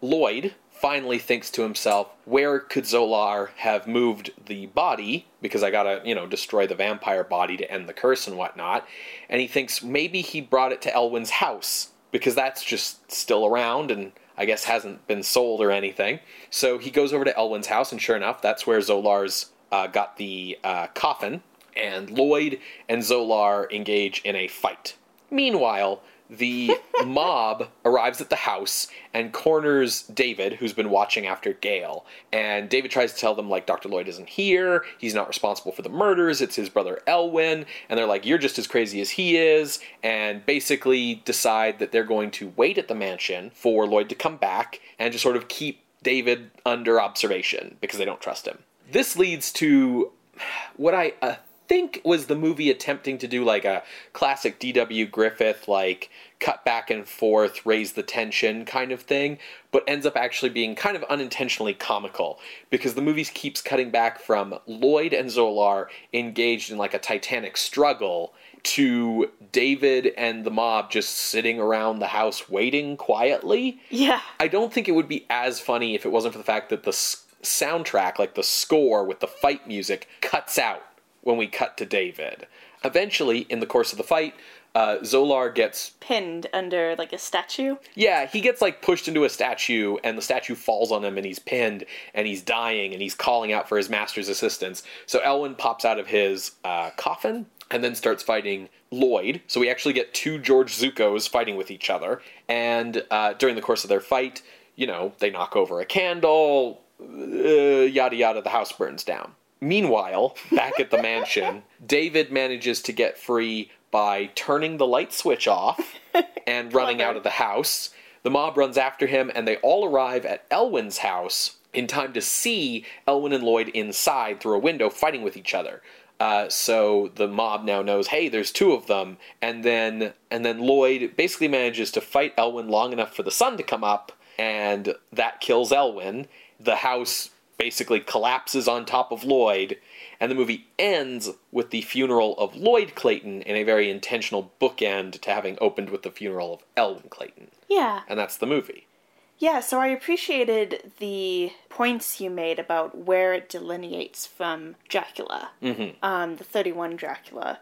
[0.00, 5.26] Lloyd finally thinks to himself, where could Zolar have moved the body?
[5.40, 8.86] Because I gotta, you know, destroy the vampire body to end the curse and whatnot.
[9.28, 13.90] And he thinks maybe he brought it to Elwyn's house, because that's just still around
[13.90, 16.20] and I guess hasn't been sold or anything.
[16.50, 20.16] So he goes over to Elwyn's house, and sure enough, that's where Zolar's uh, got
[20.16, 21.42] the uh, coffin,
[21.76, 24.96] and Lloyd and Zolar engage in a fight.
[25.30, 32.06] Meanwhile, the mob arrives at the house and corners David, who's been watching after Gail.
[32.32, 33.88] And David tries to tell them, like, Dr.
[33.88, 34.84] Lloyd isn't here.
[34.98, 36.40] He's not responsible for the murders.
[36.40, 37.66] It's his brother Elwyn.
[37.88, 39.80] And they're like, You're just as crazy as he is.
[40.02, 44.36] And basically decide that they're going to wait at the mansion for Lloyd to come
[44.36, 48.58] back and just sort of keep David under observation because they don't trust him.
[48.90, 50.12] This leads to
[50.76, 51.36] what I uh,
[51.72, 53.82] think was the movie attempting to do like a
[54.12, 55.06] classic D.W.
[55.06, 59.38] Griffith, like cut back and forth, raise the tension kind of thing,
[59.70, 64.20] but ends up actually being kind of unintentionally comical because the movie keeps cutting back
[64.20, 70.90] from Lloyd and Zolar engaged in like a titanic struggle to David and the mob
[70.90, 73.80] just sitting around the house waiting quietly.
[73.88, 74.20] Yeah.
[74.38, 76.82] I don't think it would be as funny if it wasn't for the fact that
[76.82, 80.82] the soundtrack, like the score with the fight music, cuts out
[81.22, 82.46] when we cut to David.
[82.84, 84.34] Eventually, in the course of the fight,
[84.74, 87.76] uh, Zolar gets Pinned under like a statue.
[87.94, 91.26] yeah, he gets like pushed into a statue, and the statue falls on him, and
[91.26, 94.82] he's pinned, and he's dying, and he's calling out for his master's assistance.
[95.06, 99.40] So Elwyn pops out of his uh, coffin and then starts fighting Lloyd.
[99.46, 103.62] So we actually get two George Zucco's fighting with each other, and uh, during the
[103.62, 104.42] course of their fight,
[104.74, 108.40] you know, they knock over a candle, uh, yada yada.
[108.40, 109.32] The house burns down.
[109.62, 115.46] Meanwhile, back at the mansion, David manages to get free by turning the light switch
[115.46, 115.94] off
[116.48, 117.90] and running out of the house.
[118.24, 122.20] The mob runs after him, and they all arrive at Elwyn's house in time to
[122.20, 125.80] see Elwyn and Lloyd inside through a window fighting with each other.
[126.18, 130.58] Uh, so the mob now knows, hey, there's two of them, and then and then
[130.58, 134.96] Lloyd basically manages to fight Elwyn long enough for the sun to come up, and
[135.12, 136.26] that kills Elwyn.
[136.58, 139.78] The house basically collapses on top of Lloyd,
[140.20, 145.20] and the movie ends with the funeral of Lloyd Clayton in a very intentional bookend
[145.20, 147.48] to having opened with the funeral of Elwyn Clayton.
[147.68, 148.02] Yeah.
[148.08, 148.86] And that's the movie.
[149.38, 155.96] Yeah, so I appreciated the points you made about where it delineates from Dracula, mm-hmm.
[156.04, 157.58] um, the 31 Dracula.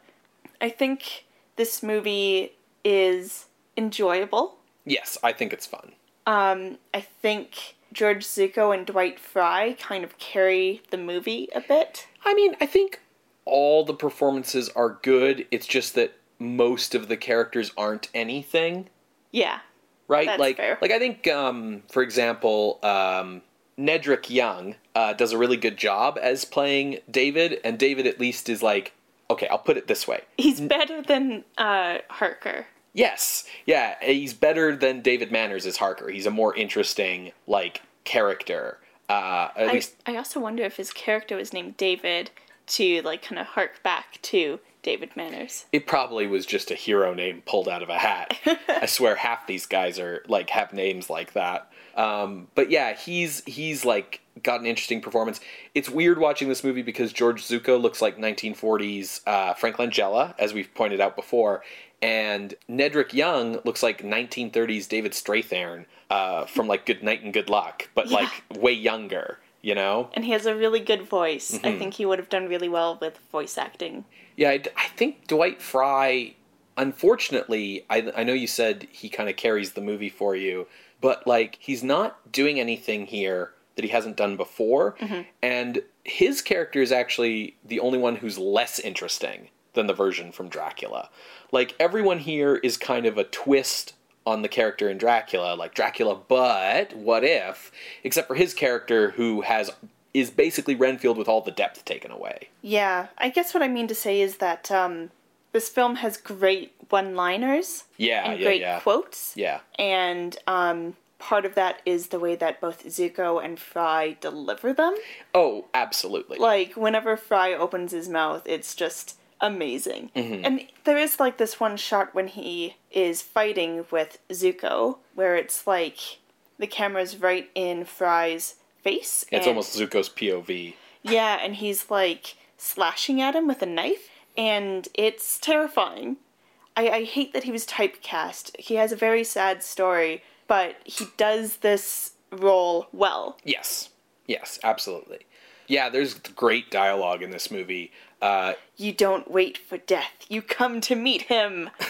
[0.61, 1.25] I think
[1.57, 2.53] this movie
[2.85, 3.47] is
[3.79, 4.59] enjoyable.
[4.85, 5.93] Yes, I think it's fun.
[6.27, 12.07] Um, I think George Zucco and Dwight Frye kind of carry the movie a bit.
[12.25, 13.01] I mean, I think
[13.45, 15.47] all the performances are good.
[15.51, 18.89] It's just that most of the characters aren't anything,
[19.33, 19.61] Yeah.
[20.09, 20.39] right?
[20.39, 20.79] Like, fair.
[20.81, 23.43] like I think, um, for example, um,
[23.79, 28.49] Nedrick Young uh, does a really good job as playing David, and David at least
[28.49, 28.93] is like,
[29.31, 30.21] okay, I'll put it this way.
[30.37, 32.67] He's better than uh, Harker.
[32.93, 36.09] Yes, yeah, he's better than David Manners as Harker.
[36.09, 38.79] He's a more interesting like character.
[39.09, 42.31] Uh, at I, least I also wonder if his character was named David
[42.69, 45.67] to like kind of hark back to David Manners.
[45.73, 48.39] it probably was just a hero name pulled out of a hat.
[48.69, 51.71] I swear half these guys are like have names like that.
[51.97, 55.41] Um, but yeah, he's he's like got an interesting performance.
[55.75, 60.55] It's weird watching this movie because George Zucco looks like 1940s uh, Frank Langella, as
[60.55, 61.63] we've pointed out before,
[62.03, 67.51] and Nedrick Young looks like 1930s David Strathairn uh, from like Good Night and Good
[67.51, 68.19] Luck, but Yeah.
[68.19, 69.39] like way younger.
[69.63, 70.09] You know?
[70.15, 71.53] And he has a really good voice.
[71.53, 71.67] Mm-hmm.
[71.67, 74.07] I think he would have done really well with voice acting.
[74.35, 76.35] Yeah, I, I think Dwight Frye.
[76.79, 80.67] Unfortunately, I, I know you said he kind of carries the movie for you,
[81.03, 84.97] but like he's not doing anything here that he hasn't done before,
[85.43, 90.49] and his character is actually the only one who's less interesting than the version from
[90.49, 91.09] Dracula.
[91.53, 93.95] Like everyone here is kind of a twist
[94.27, 97.73] on the character in Dracula, like Dracula, but what if?
[98.05, 99.71] Except for his character who has
[100.13, 102.49] is basically Renfield with all the depth taken away.
[102.63, 105.11] Yeah, I guess what I mean to say is that um,
[105.53, 108.81] this film has great one-liners Yeah, and yeah, great yeah.
[108.81, 109.33] quotes.
[109.37, 109.61] Yeah.
[109.79, 114.97] And um, part of that is the way that both Zucco and Frye deliver them.
[115.33, 116.39] Oh, absolutely.
[116.39, 120.11] Like whenever Frye opens his mouth, it's just amazing.
[120.15, 120.45] Mm-hmm.
[120.45, 125.67] And there is like this one shot when he is fighting with Zucco, where it's
[125.67, 126.19] like
[126.59, 129.25] the camera's right in Frye's face.
[129.31, 130.75] it's and- almost Zucco's POV.
[131.03, 136.17] yeah, and he's like slashing at him with a knife, and it's terrifying.
[136.77, 138.59] I, I hate that he was typecast.
[138.59, 143.39] He has a very sad story, but he does this role well.
[143.45, 143.89] Yes.
[144.27, 145.27] Yes, absolutely.
[145.67, 147.91] Yeah, there's great dialogue in this movie.
[148.21, 151.71] Uh, You don't wait for death, you come to meet him.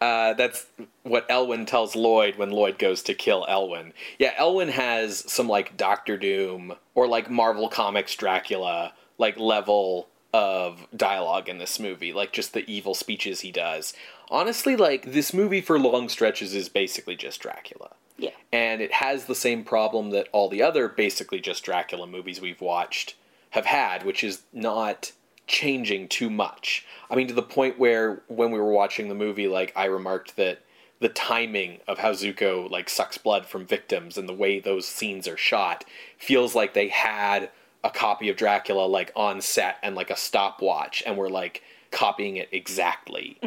[0.00, 0.66] Uh, that's
[1.02, 3.92] what Elwyn tells Lloyd when Lloyd goes to kill Elwyn.
[4.16, 10.86] Yeah, Elwyn has some like Doctor Doom or like Marvel Comics Dracula like level of
[10.96, 13.92] dialogue in this movie, like just the evil speeches he does.
[14.30, 17.90] Honestly, like this movie for long stretches is basically just Dracula.
[18.16, 18.30] Yeah.
[18.52, 22.60] And it has the same problem that all the other basically just Dracula movies we've
[22.60, 23.16] watched
[23.50, 25.12] have had, which is not
[25.48, 26.86] changing too much.
[27.10, 30.36] I mean, to the point where when we were watching the movie, like I remarked
[30.36, 30.60] that
[31.00, 35.26] the timing of how Zucco like sucks blood from victims and the way those scenes
[35.26, 35.84] are shot
[36.18, 37.50] feels like they had
[37.84, 42.36] a copy of Dracula like on set and like a stopwatch and were like copying
[42.36, 43.38] it exactly.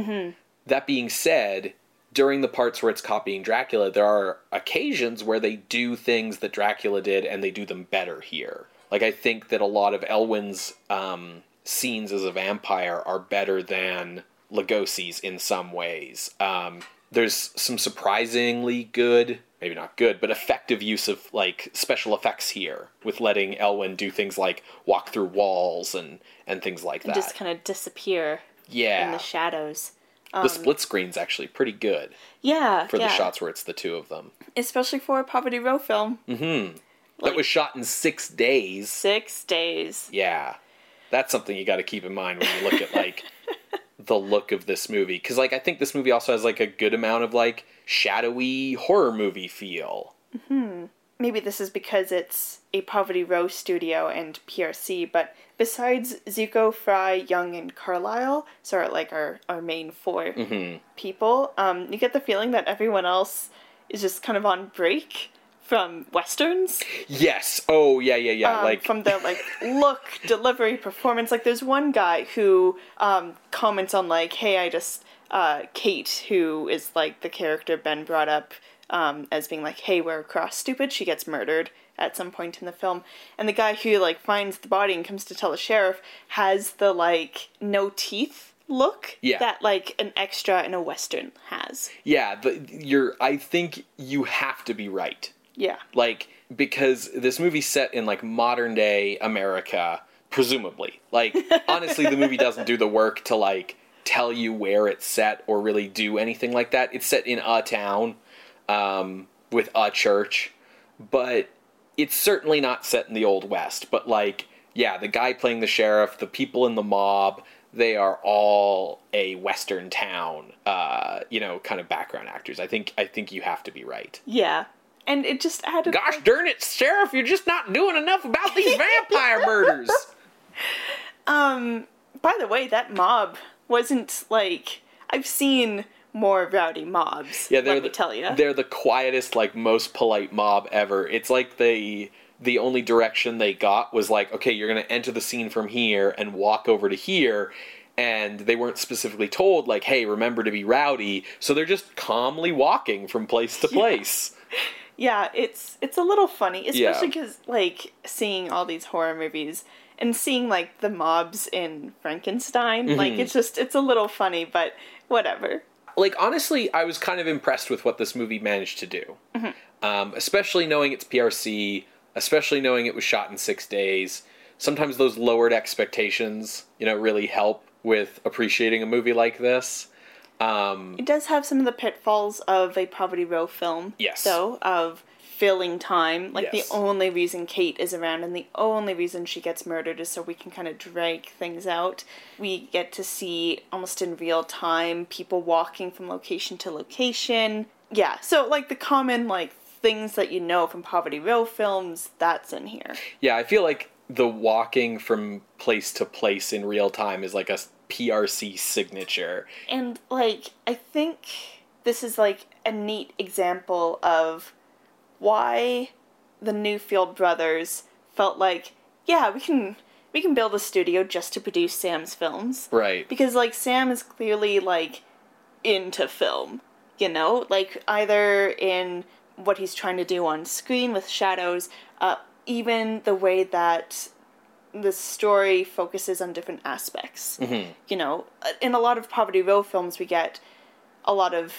[0.66, 1.74] That being said,
[2.14, 6.54] during the parts where it's copying Dracula, there are occasions where they do things that
[6.54, 8.68] Dracula did and they do them better here.
[8.90, 13.64] Like, I think that a lot of Elwyn's um, scenes as a vampire are better
[13.64, 16.32] than Lugosi's in some ways.
[16.40, 16.82] Um,
[17.12, 22.90] there's some surprisingly good, maybe not good, but effective use of like special effects here
[23.04, 27.16] with letting Elwyn do things like walk through walls and and things like And that.
[27.16, 29.92] just kind of disappear yeah, in the shadows.
[30.34, 32.88] the split screen's actually pretty good Yeah.
[32.88, 33.08] for yeah.
[33.08, 34.32] the shots where it's the two of them.
[34.58, 36.20] Especially for a Poverty Row film.
[36.28, 36.78] Mm-hmm.
[37.20, 38.90] Like- that was shot in six days.
[38.90, 40.10] Six days.
[40.12, 40.56] Yeah,
[41.12, 43.24] that's something you got to keep in mind when you look at like
[44.00, 46.68] the look of this movie, because like I think this movie also has like a
[46.68, 50.16] good amount of like shadowy horror movie feel.
[51.20, 57.26] maybe this is because it's a Poverty Row studio and PRC, but besides Zucco, Frye,
[57.28, 60.78] Young, and Carlisle, sort of like our, our main 4 Mm-hmm.
[60.96, 63.50] people, um, you get the feeling that everyone else
[63.90, 65.31] is just kind of on break
[65.72, 66.84] from westerns.
[67.08, 67.62] Yes.
[67.70, 68.58] Oh yeah, yeah, yeah.
[68.58, 71.32] Um, like from the like look, delivery, performance.
[71.32, 76.68] Like there's one guy who um, comments on like, "Hey, I just uh, Kate, who
[76.68, 78.54] is like the character Ben brought up
[78.90, 82.66] um, as being like, "Hey, we're cross stupid." She gets murdered at some point in
[82.66, 83.06] the film,
[83.38, 86.72] and the guy who like finds the body and comes to tell the sheriff has
[86.72, 89.40] the like no teeth look Yeah.
[89.40, 91.90] that like an extra in a western has.
[92.04, 93.16] yeah, the, you're.
[93.22, 95.32] I think you have to be right.
[95.62, 95.78] Yeah.
[95.94, 101.00] like because this movie's set in like modern day America, presumably.
[101.12, 105.44] Like honestly, the movie doesn't do the work to like tell you where it's set
[105.46, 106.94] or really do anything like that.
[106.94, 108.16] It's set in a town
[108.68, 110.52] um, with a church,
[111.12, 111.50] but
[111.96, 113.92] it's certainly not set in the old west.
[113.92, 117.44] But like, yeah, the guy playing the sheriff, the people in the mob.
[117.74, 122.60] They are all a Western town, uh, you know, kind of background actors.
[122.60, 124.20] I think I think you have to be right.
[124.26, 124.66] Yeah.
[125.08, 128.78] And it just added Gosh darn it, Sheriff, you're just not doing enough about these
[129.10, 129.90] vampire murders.
[131.28, 131.88] Um,
[132.22, 133.38] by the way, that mob
[133.68, 137.48] wasn't like I've seen more rowdy mobs.
[137.50, 138.30] Yeah, they're let me the, tell you.
[138.36, 141.08] They're the quietest, like most polite mob ever.
[141.08, 145.22] It's like they the only direction they got was like, okay, you're gonna enter the
[145.22, 147.52] scene from here and walk over to here.
[147.98, 151.26] And they weren't specifically told, like, hey, remember to be rowdy.
[151.40, 154.34] So they're just calmly walking from place to place.
[154.52, 154.58] Yeah,
[155.34, 159.66] it's it's a little funny, especially because like seeing all these horror movies
[159.98, 162.88] and seeing like the mobs in Frankenstein.
[162.88, 162.98] Mm-hmm.
[162.98, 164.74] Like it's just it's a little funny, but
[165.08, 165.64] whatever.
[165.98, 169.16] like honestly, I was kind of impressed with what this movie managed to do.
[169.82, 171.86] Um, especially knowing it's PRC,
[172.16, 174.22] especially knowing it was shot in six days.
[174.60, 179.88] Sometimes those lowered expectations, you know, really help with appreciating a movie like this.
[180.42, 183.94] Um, It does have some of the pitfalls of a Poverty Row film.
[184.00, 184.24] Yes.
[184.24, 186.32] Though of filling time.
[186.34, 186.70] Like Yes.
[186.70, 190.22] the only reason Kate is around and the only reason she gets murdered is so
[190.22, 192.04] we can kind of drag things out.
[192.38, 197.66] We get to see almost in real time people walking from location to location.
[197.92, 198.20] Yeah.
[198.22, 202.68] So like the common like things that you know from Poverty Row films, that's in
[202.68, 202.94] here.
[203.20, 207.50] yeah, I feel like the walking from place to place in real time is like
[207.50, 207.58] a
[207.92, 209.48] PRC signature.
[209.70, 211.18] And like I think
[211.84, 214.54] this is like a neat example of
[215.20, 215.90] why
[216.42, 217.84] the Newfield brothers
[218.14, 218.74] felt like,
[219.06, 219.76] yeah, we can
[220.14, 222.70] we can build a studio just to produce Sam's films.
[222.72, 223.08] Right.
[223.08, 225.04] Because like Sam is clearly like
[225.64, 226.62] into film,
[226.98, 227.46] you know?
[227.50, 229.04] Like either in
[229.36, 231.70] what he's trying to do on screen with shadows,
[232.00, 232.16] uh
[232.46, 234.10] even the way that
[234.74, 237.38] the story focuses on different aspects.
[237.42, 237.72] Mm-hmm.
[237.88, 238.26] You know,
[238.62, 240.40] in a lot of Poverty Row films, we get
[241.06, 241.54] a lot of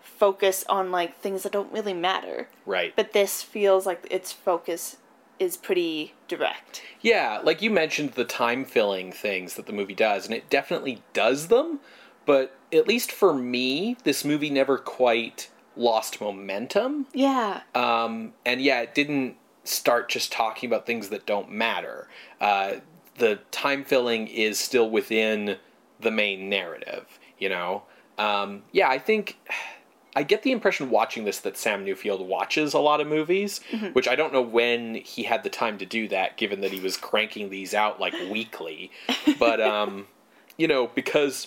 [0.00, 2.48] focus on like things that don't really matter.
[2.66, 2.94] Right.
[2.94, 4.98] But this feels like its focus
[5.38, 6.82] is pretty direct.
[7.00, 11.02] Yeah, like you mentioned the time filling things that the movie does, and it definitely
[11.14, 11.80] does them,
[12.26, 17.06] but at least for me, this movie never quite lost momentum.
[17.14, 17.62] Yeah.
[17.74, 22.08] Um, and yeah, it didn't start just talking about things that don't matter.
[22.40, 22.74] Uh,
[23.18, 25.56] the time filling is still within
[26.00, 27.82] the main narrative, you know?
[28.18, 29.38] Um, yeah, I think.
[30.16, 33.60] I get the impression watching this that Sam Newfield watches a lot of movies,
[33.92, 36.80] which I don't know when he had the time to do that, given that he
[36.80, 38.90] was cranking these out like weekly.
[39.38, 40.08] But, um,
[40.58, 41.46] you know, because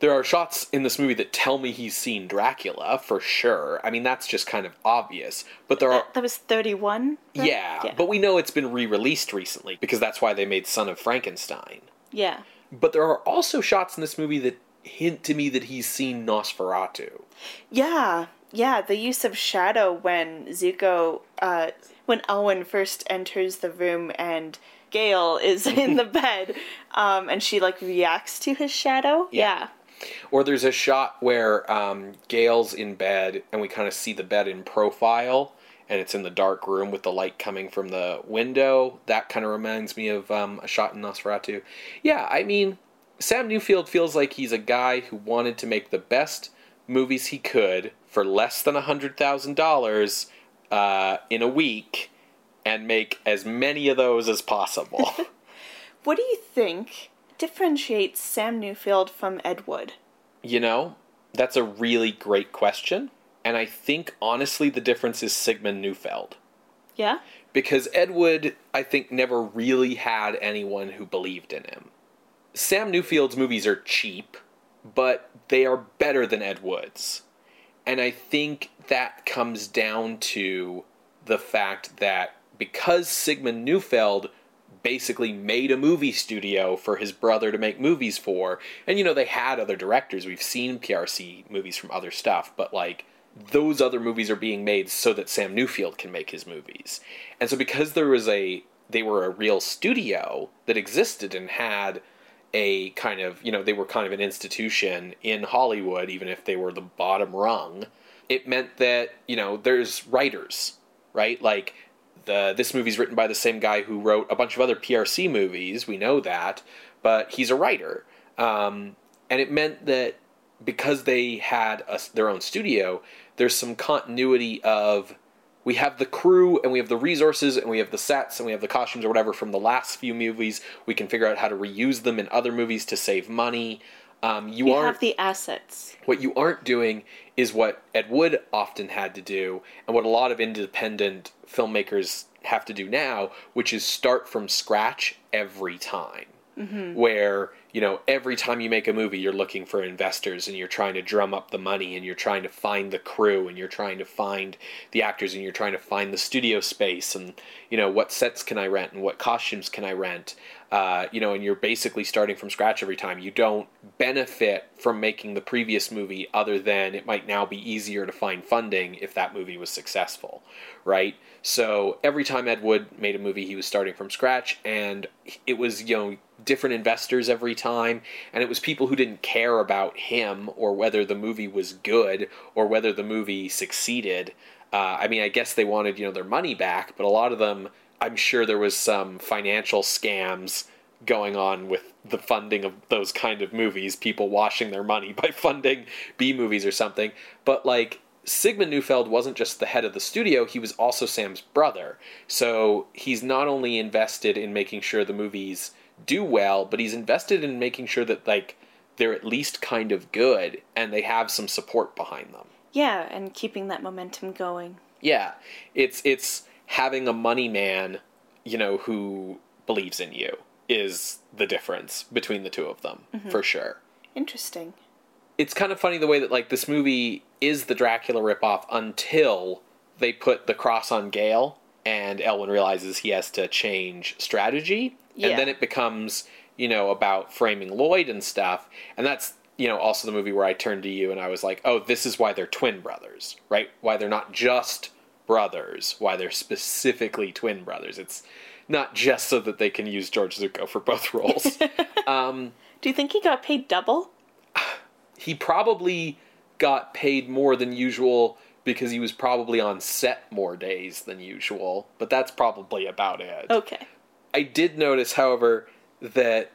[0.00, 3.80] there are shots in this movie that tell me he's seen Dracula for sure.
[3.84, 5.44] I mean, that's just kind of obvious.
[5.66, 6.04] But there are.
[6.14, 7.18] That was 31?
[7.36, 7.46] right?
[7.48, 7.94] Yeah, Yeah.
[7.96, 10.98] but we know it's been re released recently because that's why they made Son of
[11.00, 11.80] Frankenstein.
[12.12, 12.40] Yeah.
[12.70, 16.24] But there are also shots in this movie that hint to me that he's seen
[16.26, 17.22] Nosferatu.
[17.70, 18.26] Yeah.
[18.52, 21.72] Yeah, the use of shadow when Zucco, uh,
[22.06, 24.58] when Elwyn first enters the room and
[24.90, 26.54] Gail is in the bed,
[26.94, 29.28] um, and she like reacts to his shadow.
[29.32, 29.68] Yeah.
[30.30, 34.24] Or there's a shot where um, Gail's in bed and we kind of see the
[34.24, 35.52] bed in profile
[35.88, 39.00] and it's in the dark room with the light coming from the window.
[39.06, 41.62] That kind of reminds me of um, a shot in Nosferatu.
[42.02, 42.78] Yeah, I mean,
[43.18, 46.50] Sam Newfield feels like he's a guy who wanted to make the best
[46.86, 50.26] movies he could for less than $100,000
[50.70, 52.10] uh, in a week
[52.64, 55.12] and make as many of those as possible.
[56.04, 57.07] What do you think
[57.38, 59.94] differentiates Sam Newfield from Ed Wood?
[60.42, 60.96] You know,
[61.32, 63.10] that's a really great question.
[63.44, 66.36] And I think, honestly, the difference is Sigmund Neufeld.
[66.96, 67.20] Yeah?
[67.52, 71.90] Because Ed Wood, I think, never really had anyone who believed in him.
[72.54, 74.36] Sam Newfield's movies are cheap,
[74.94, 77.22] but they are better than Ed Wood's.
[77.86, 80.84] And I think that comes down to
[81.24, 84.28] the fact that because Sigmund Neufeld
[84.82, 89.14] basically made a movie studio for his brother to make movies for, and you know,
[89.14, 90.26] they had other directors.
[90.26, 93.04] We've seen PRC movies from other stuff, but like
[93.52, 97.00] those other movies are being made so that Sam Newfield can make his movies.
[97.40, 102.00] And so because there was a they were a real studio that existed and had
[102.54, 106.44] a kind of, you know, they were kind of an institution in Hollywood even if
[106.44, 107.84] they were the bottom rung.
[108.28, 110.78] It meant that, you know, there's writers,
[111.12, 111.40] right?
[111.40, 111.74] Like
[112.28, 115.28] the this movie's written by the same guy who wrote a bunch of other PRC
[115.28, 116.62] movies, we know that,
[117.02, 118.04] but he's a writer.
[118.36, 118.94] Um,
[119.28, 120.16] and it meant that
[120.64, 123.02] because they had a, their own studio,
[123.36, 125.16] there's some continuity of
[125.64, 128.46] we have the crew and we have the resources and we have the sets and
[128.46, 130.60] we have the costumes or whatever from the last few movies.
[130.86, 133.80] We can figure out how to reuse them in other movies to save money.
[134.22, 135.96] Um, you You aren't have the assets.
[136.06, 137.04] what you aren't doing
[137.36, 142.24] is what Ed Wood often had to do, and what a lot of independent filmmakers
[142.42, 146.26] have to do now, which is start from scratch every time.
[146.96, 150.66] Where, you know, every time you make a movie, you're looking for investors and you're
[150.66, 153.68] trying to drum up the money and you're trying to find the crew and you're
[153.68, 154.56] trying to find
[154.92, 157.34] the actors and you're trying to find the studio space and,
[157.68, 160.34] you know, what sets can I rent and what costumes can I rent.
[160.72, 163.18] Uh, you know, and you're basically starting from scratch every time.
[163.18, 168.06] You don't benefit from making the previous movie other than it might now be easier
[168.06, 170.42] to find funding if that movie was successful,
[170.84, 171.16] right?
[171.42, 175.06] So every time Ed Wood made a movie, he was starting from scratch, and
[175.46, 179.58] it was, you know, different investors every time, and it was people who didn't care
[179.58, 184.32] about him or whether the movie was good or whether the movie succeeded.
[184.72, 187.32] Uh, I mean, I guess they wanted, you know, their money back, but a lot
[187.32, 187.68] of them,
[188.00, 190.64] I'm sure there was some financial scams
[191.06, 195.30] going on with the funding of those kind of movies, people washing their money by
[195.30, 195.86] funding
[196.16, 197.12] B movies or something.
[197.44, 201.40] But like Sigmund Neufeld wasn't just the head of the studio, he was also Sam's
[201.40, 201.98] brother.
[202.26, 205.72] So he's not only invested in making sure the movies
[206.06, 208.56] do well, but he's invested in making sure that like
[208.96, 212.46] they're at least kind of good and they have some support behind them.
[212.72, 214.76] Yeah, and keeping that momentum going.
[215.00, 215.32] Yeah,
[215.74, 217.98] it's it's having a money man,
[218.44, 220.36] you know, who believes in you.
[220.68, 223.30] is the difference between the two of them, mm-hmm.
[223.30, 223.78] for sure.
[224.14, 224.74] Interesting.
[225.38, 229.62] It's kind of funny the way that like this movie is the Dracula ripoff until
[229.98, 234.96] they put the cross on Gale and Elwyn realizes he has to change strategy.
[235.18, 235.28] Yeah.
[235.28, 236.24] And then it becomes,
[236.56, 238.68] you know, about framing Lloyd and stuff.
[238.96, 241.42] And that's, you know, also the movie where I turned to you and I was
[241.42, 243.68] like, oh, this is why they're twin brothers, right?
[243.80, 244.90] Why they're not just
[245.26, 247.98] brothers, why they're specifically twin brothers.
[247.98, 248.22] It's
[248.68, 251.58] not just so that they can use George Zucco for both roles.
[252.06, 254.10] Um, Do you think he got paid double?
[255.18, 256.18] he probably
[256.56, 261.86] got paid more than usual because he was probably on set more days than usual,
[261.98, 263.46] but that's probably about it.
[263.50, 263.86] Okay.
[264.38, 265.66] I did notice, however,
[266.00, 266.52] that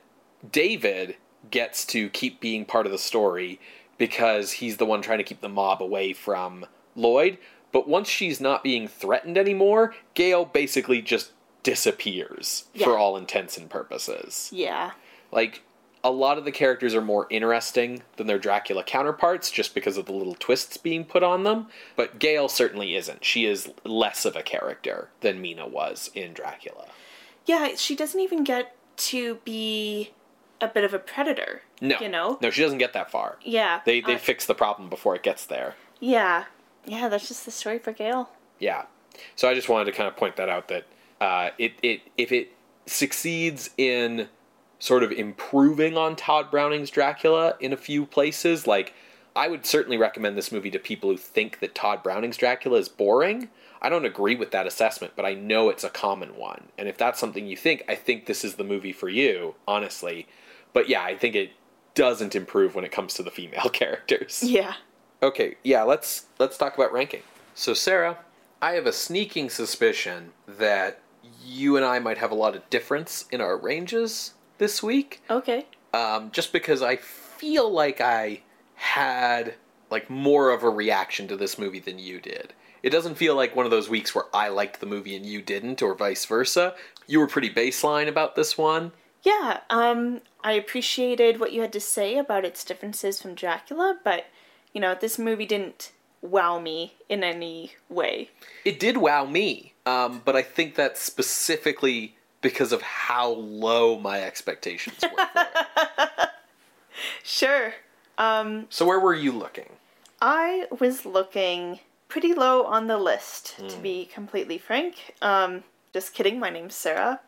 [0.50, 1.18] David
[1.52, 3.60] gets to keep being part of the story
[3.98, 6.66] because he's the one trying to keep the mob away from
[6.96, 7.38] Lloyd.
[7.74, 11.32] But once she's not being threatened anymore, Gale basically just
[11.64, 12.86] disappears Yeah.
[12.86, 14.50] for all intents and purposes.
[14.54, 14.92] Yeah.
[15.30, 15.62] Like,
[16.06, 20.06] a lot of the characters are more interesting than their Dracula counterparts just because of
[20.06, 21.68] the little twists being put on them.
[21.98, 23.26] But Gale certainly isn't.
[23.26, 26.88] She is less of a character than Mina was in Dracula.
[27.46, 30.12] Yeah, she doesn't even get to be
[30.62, 31.64] a bit of a predator.
[31.82, 31.98] No.
[32.00, 32.38] You know?
[32.42, 33.38] No, she doesn't get that far.
[33.44, 33.82] Yeah.
[33.86, 35.76] They they uh, fix the problem before it gets there.
[36.00, 36.46] Yeah.
[36.86, 38.30] Yeah, that's just the story for Gail.
[38.60, 38.84] Yeah.
[39.36, 40.86] So I just wanted to kind of point that out that
[41.22, 42.54] uh, it it if it
[42.86, 44.28] succeeds in
[44.80, 48.94] sort of improving on Tod Browning's Dracula in a few places, like
[49.36, 52.90] I would certainly recommend this movie to people who think that Tod Browning's Dracula is
[52.90, 53.50] boring.
[53.84, 56.70] I don't agree with that assessment, but I know it's a common one.
[56.78, 60.28] And if that's something you think, I think this is the movie for you, honestly.
[60.72, 61.52] But yeah, I think it
[61.94, 64.42] doesn't improve when it comes to the female characters.
[64.42, 64.76] Yeah.
[65.22, 67.22] Okay, yeah, let's let's talk about ranking.
[67.56, 68.20] So Sarah,
[68.62, 71.00] I have a sneaking suspicion that
[71.46, 75.22] you and I might have a lot of difference in our ranges this week.
[75.30, 75.66] Okay.
[75.94, 78.42] Um, just because I feel like I
[78.76, 79.56] had
[79.90, 82.54] like more of a reaction to this movie than you did.
[82.84, 85.42] It doesn't feel like one of those weeks where I liked the movie and you
[85.42, 86.76] didn't, or vice versa.
[87.08, 88.92] You were pretty baseline about this one.
[89.24, 94.26] Yeah, um, I appreciated what you had to say about its differences from Dracula, but,
[94.74, 98.30] you know, this movie didn't wow me in any way.
[98.66, 104.22] It did wow me, um, but I think that's specifically because of how low my
[104.22, 105.10] expectations were.
[105.10, 106.30] for it.
[107.24, 107.74] Sure.
[108.18, 109.70] Um, So where were you looking?
[110.22, 111.80] I was looking
[112.14, 115.16] pretty low on the list, to be completely frank.
[115.24, 117.22] Um, just kidding, my name's Sarah.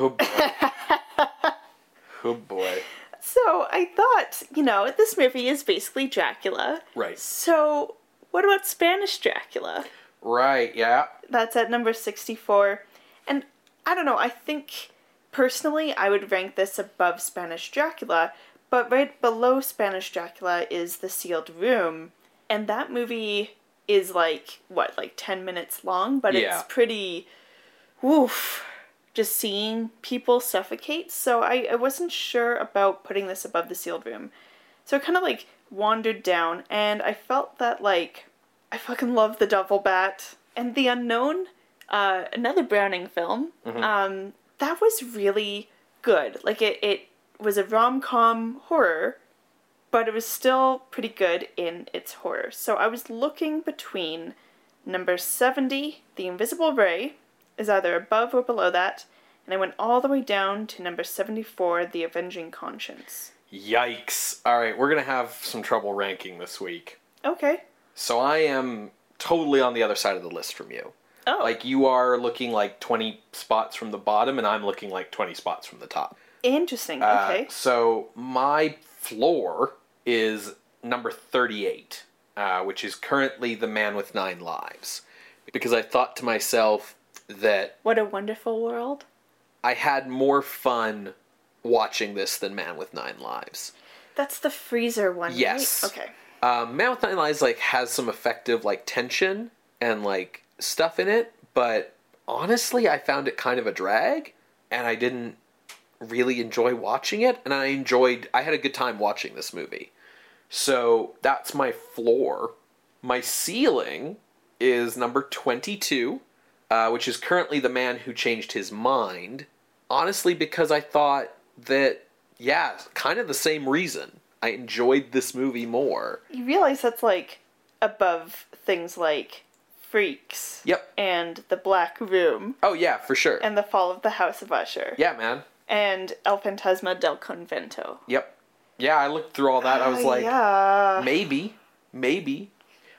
[0.00, 0.26] Oh boy.
[2.24, 2.82] oh boy.
[3.20, 6.80] So I thought, you know, this movie is basically Dracula.
[6.96, 7.16] Right.
[7.16, 7.94] So
[8.32, 9.84] what about Spanish Dracula?
[10.20, 11.04] Right, yeah.
[11.30, 12.82] That's at number 64.
[13.28, 13.44] And
[13.86, 14.90] I don't know, I think
[15.30, 18.32] personally I would rank this above Spanish Dracula,
[18.68, 22.10] but right below Spanish Dracula is The Sealed Room.
[22.50, 23.52] And that movie
[23.88, 26.18] is like, what, like 10 minutes long?
[26.20, 26.60] But Yeah.
[26.60, 27.26] it's pretty.
[28.02, 28.64] Woof.
[29.14, 31.12] Just seeing people suffocate.
[31.12, 34.30] So I, I wasn't sure about putting this above The Sealed Room.
[34.84, 38.26] So I kind of like wandered down, and I felt that like
[38.72, 41.46] I fucking love the devil Bat and the Unknown,
[41.88, 43.52] uh, another Browning film.
[43.64, 45.70] Um, that was really
[46.02, 46.42] good.
[46.44, 47.08] Like it, it
[47.38, 49.16] was a rom com horror,
[49.94, 52.50] but it was still pretty good in its horror.
[52.50, 54.34] So I was looking between
[54.84, 57.12] number seventy, The Invisible Ray,
[57.56, 59.04] is either above or below that,
[59.46, 63.30] and I went all the way down to number seventy-four, The Avenging Conscience.
[63.52, 64.40] Yikes.
[64.44, 66.98] All right, we're going to have some trouble ranking this week.
[67.24, 67.58] Okay.
[67.94, 68.90] So I am
[69.20, 70.92] totally on the other side of the list from you.
[71.28, 71.38] Oh.
[71.40, 75.34] Like you are looking like 20 spots from the bottom and I'm looking like 20
[75.34, 76.18] spots from the top.
[76.42, 77.00] Interesting.
[77.00, 77.46] Uh, Okay.
[77.48, 79.74] so my floor
[80.06, 82.04] is number 38,
[82.36, 85.02] uh, which is currently The Man with Nine Lives.
[85.52, 86.96] Because I thought to myself
[87.28, 89.04] that What a wonderful world.
[89.62, 91.14] I had more fun
[91.62, 93.72] watching this than Man with Nine Lives.
[94.14, 95.30] That's the freezer one.
[95.30, 95.38] right?
[95.38, 95.84] Yes.
[95.84, 96.10] Okay.
[96.42, 99.50] Um, Man with Nine Lives like has some effective like tension
[99.80, 101.94] and like stuff in it, but
[102.28, 104.34] honestly, I found it kind of a drag,
[104.70, 105.36] and I didn't
[106.00, 107.38] really enjoy watching it.
[107.44, 109.92] And I enjoyed, I had a good time watching this movie.
[110.54, 112.52] So that's my floor.
[113.02, 114.18] My ceiling
[114.60, 116.20] is number twenty-two,
[116.70, 119.46] uh, which is currently the man who changed his mind.
[119.90, 121.30] Honestly, because I thought
[121.66, 122.06] that
[122.38, 124.20] yeah, kind of the same reason.
[124.42, 126.20] I enjoyed this movie more.
[126.30, 127.40] You realize that's like
[127.82, 129.42] above things like
[129.80, 130.92] Freaks Yep.
[130.96, 133.38] and The Black Room Oh yeah, for sure.
[133.42, 134.94] and The Fall of the House of Usher.
[134.98, 135.42] yeah, man.
[135.68, 137.98] and El Fantasma del Convento.
[138.06, 138.36] Yep.
[138.78, 139.80] Yeah, I looked through all that.
[139.82, 141.02] I was Ah, like, yeah.
[141.04, 141.54] maybe,
[141.92, 142.50] maybe.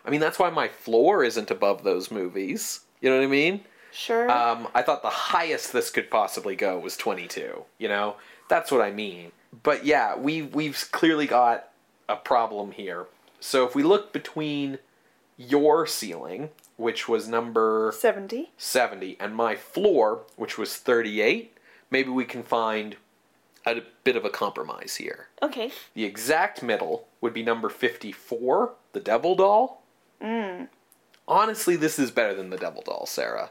[0.05, 2.81] I mean, that's why my floor isn't above those movies.
[3.01, 3.61] You know what I mean?
[3.91, 4.29] Sure.
[4.29, 7.63] Um, I thought the highest this could possibly go was 22.
[7.77, 8.15] You know,
[8.49, 9.31] that's what I mean.
[9.63, 11.69] But yeah, we we've clearly got
[12.09, 13.05] a problem here.
[13.39, 14.79] So if we look between
[15.37, 18.51] your ceiling, which was number 70.
[18.57, 21.57] 70, and my floor, which was 38,
[21.89, 22.97] maybe we can find
[23.65, 25.27] a bit of a compromise here.
[25.41, 25.71] Okay.
[25.93, 29.81] The exact middle would be number 54, the Devil Doll.
[30.21, 30.67] Mm.
[31.27, 33.49] Honestly, this is better than the Devil Doll, Sarah.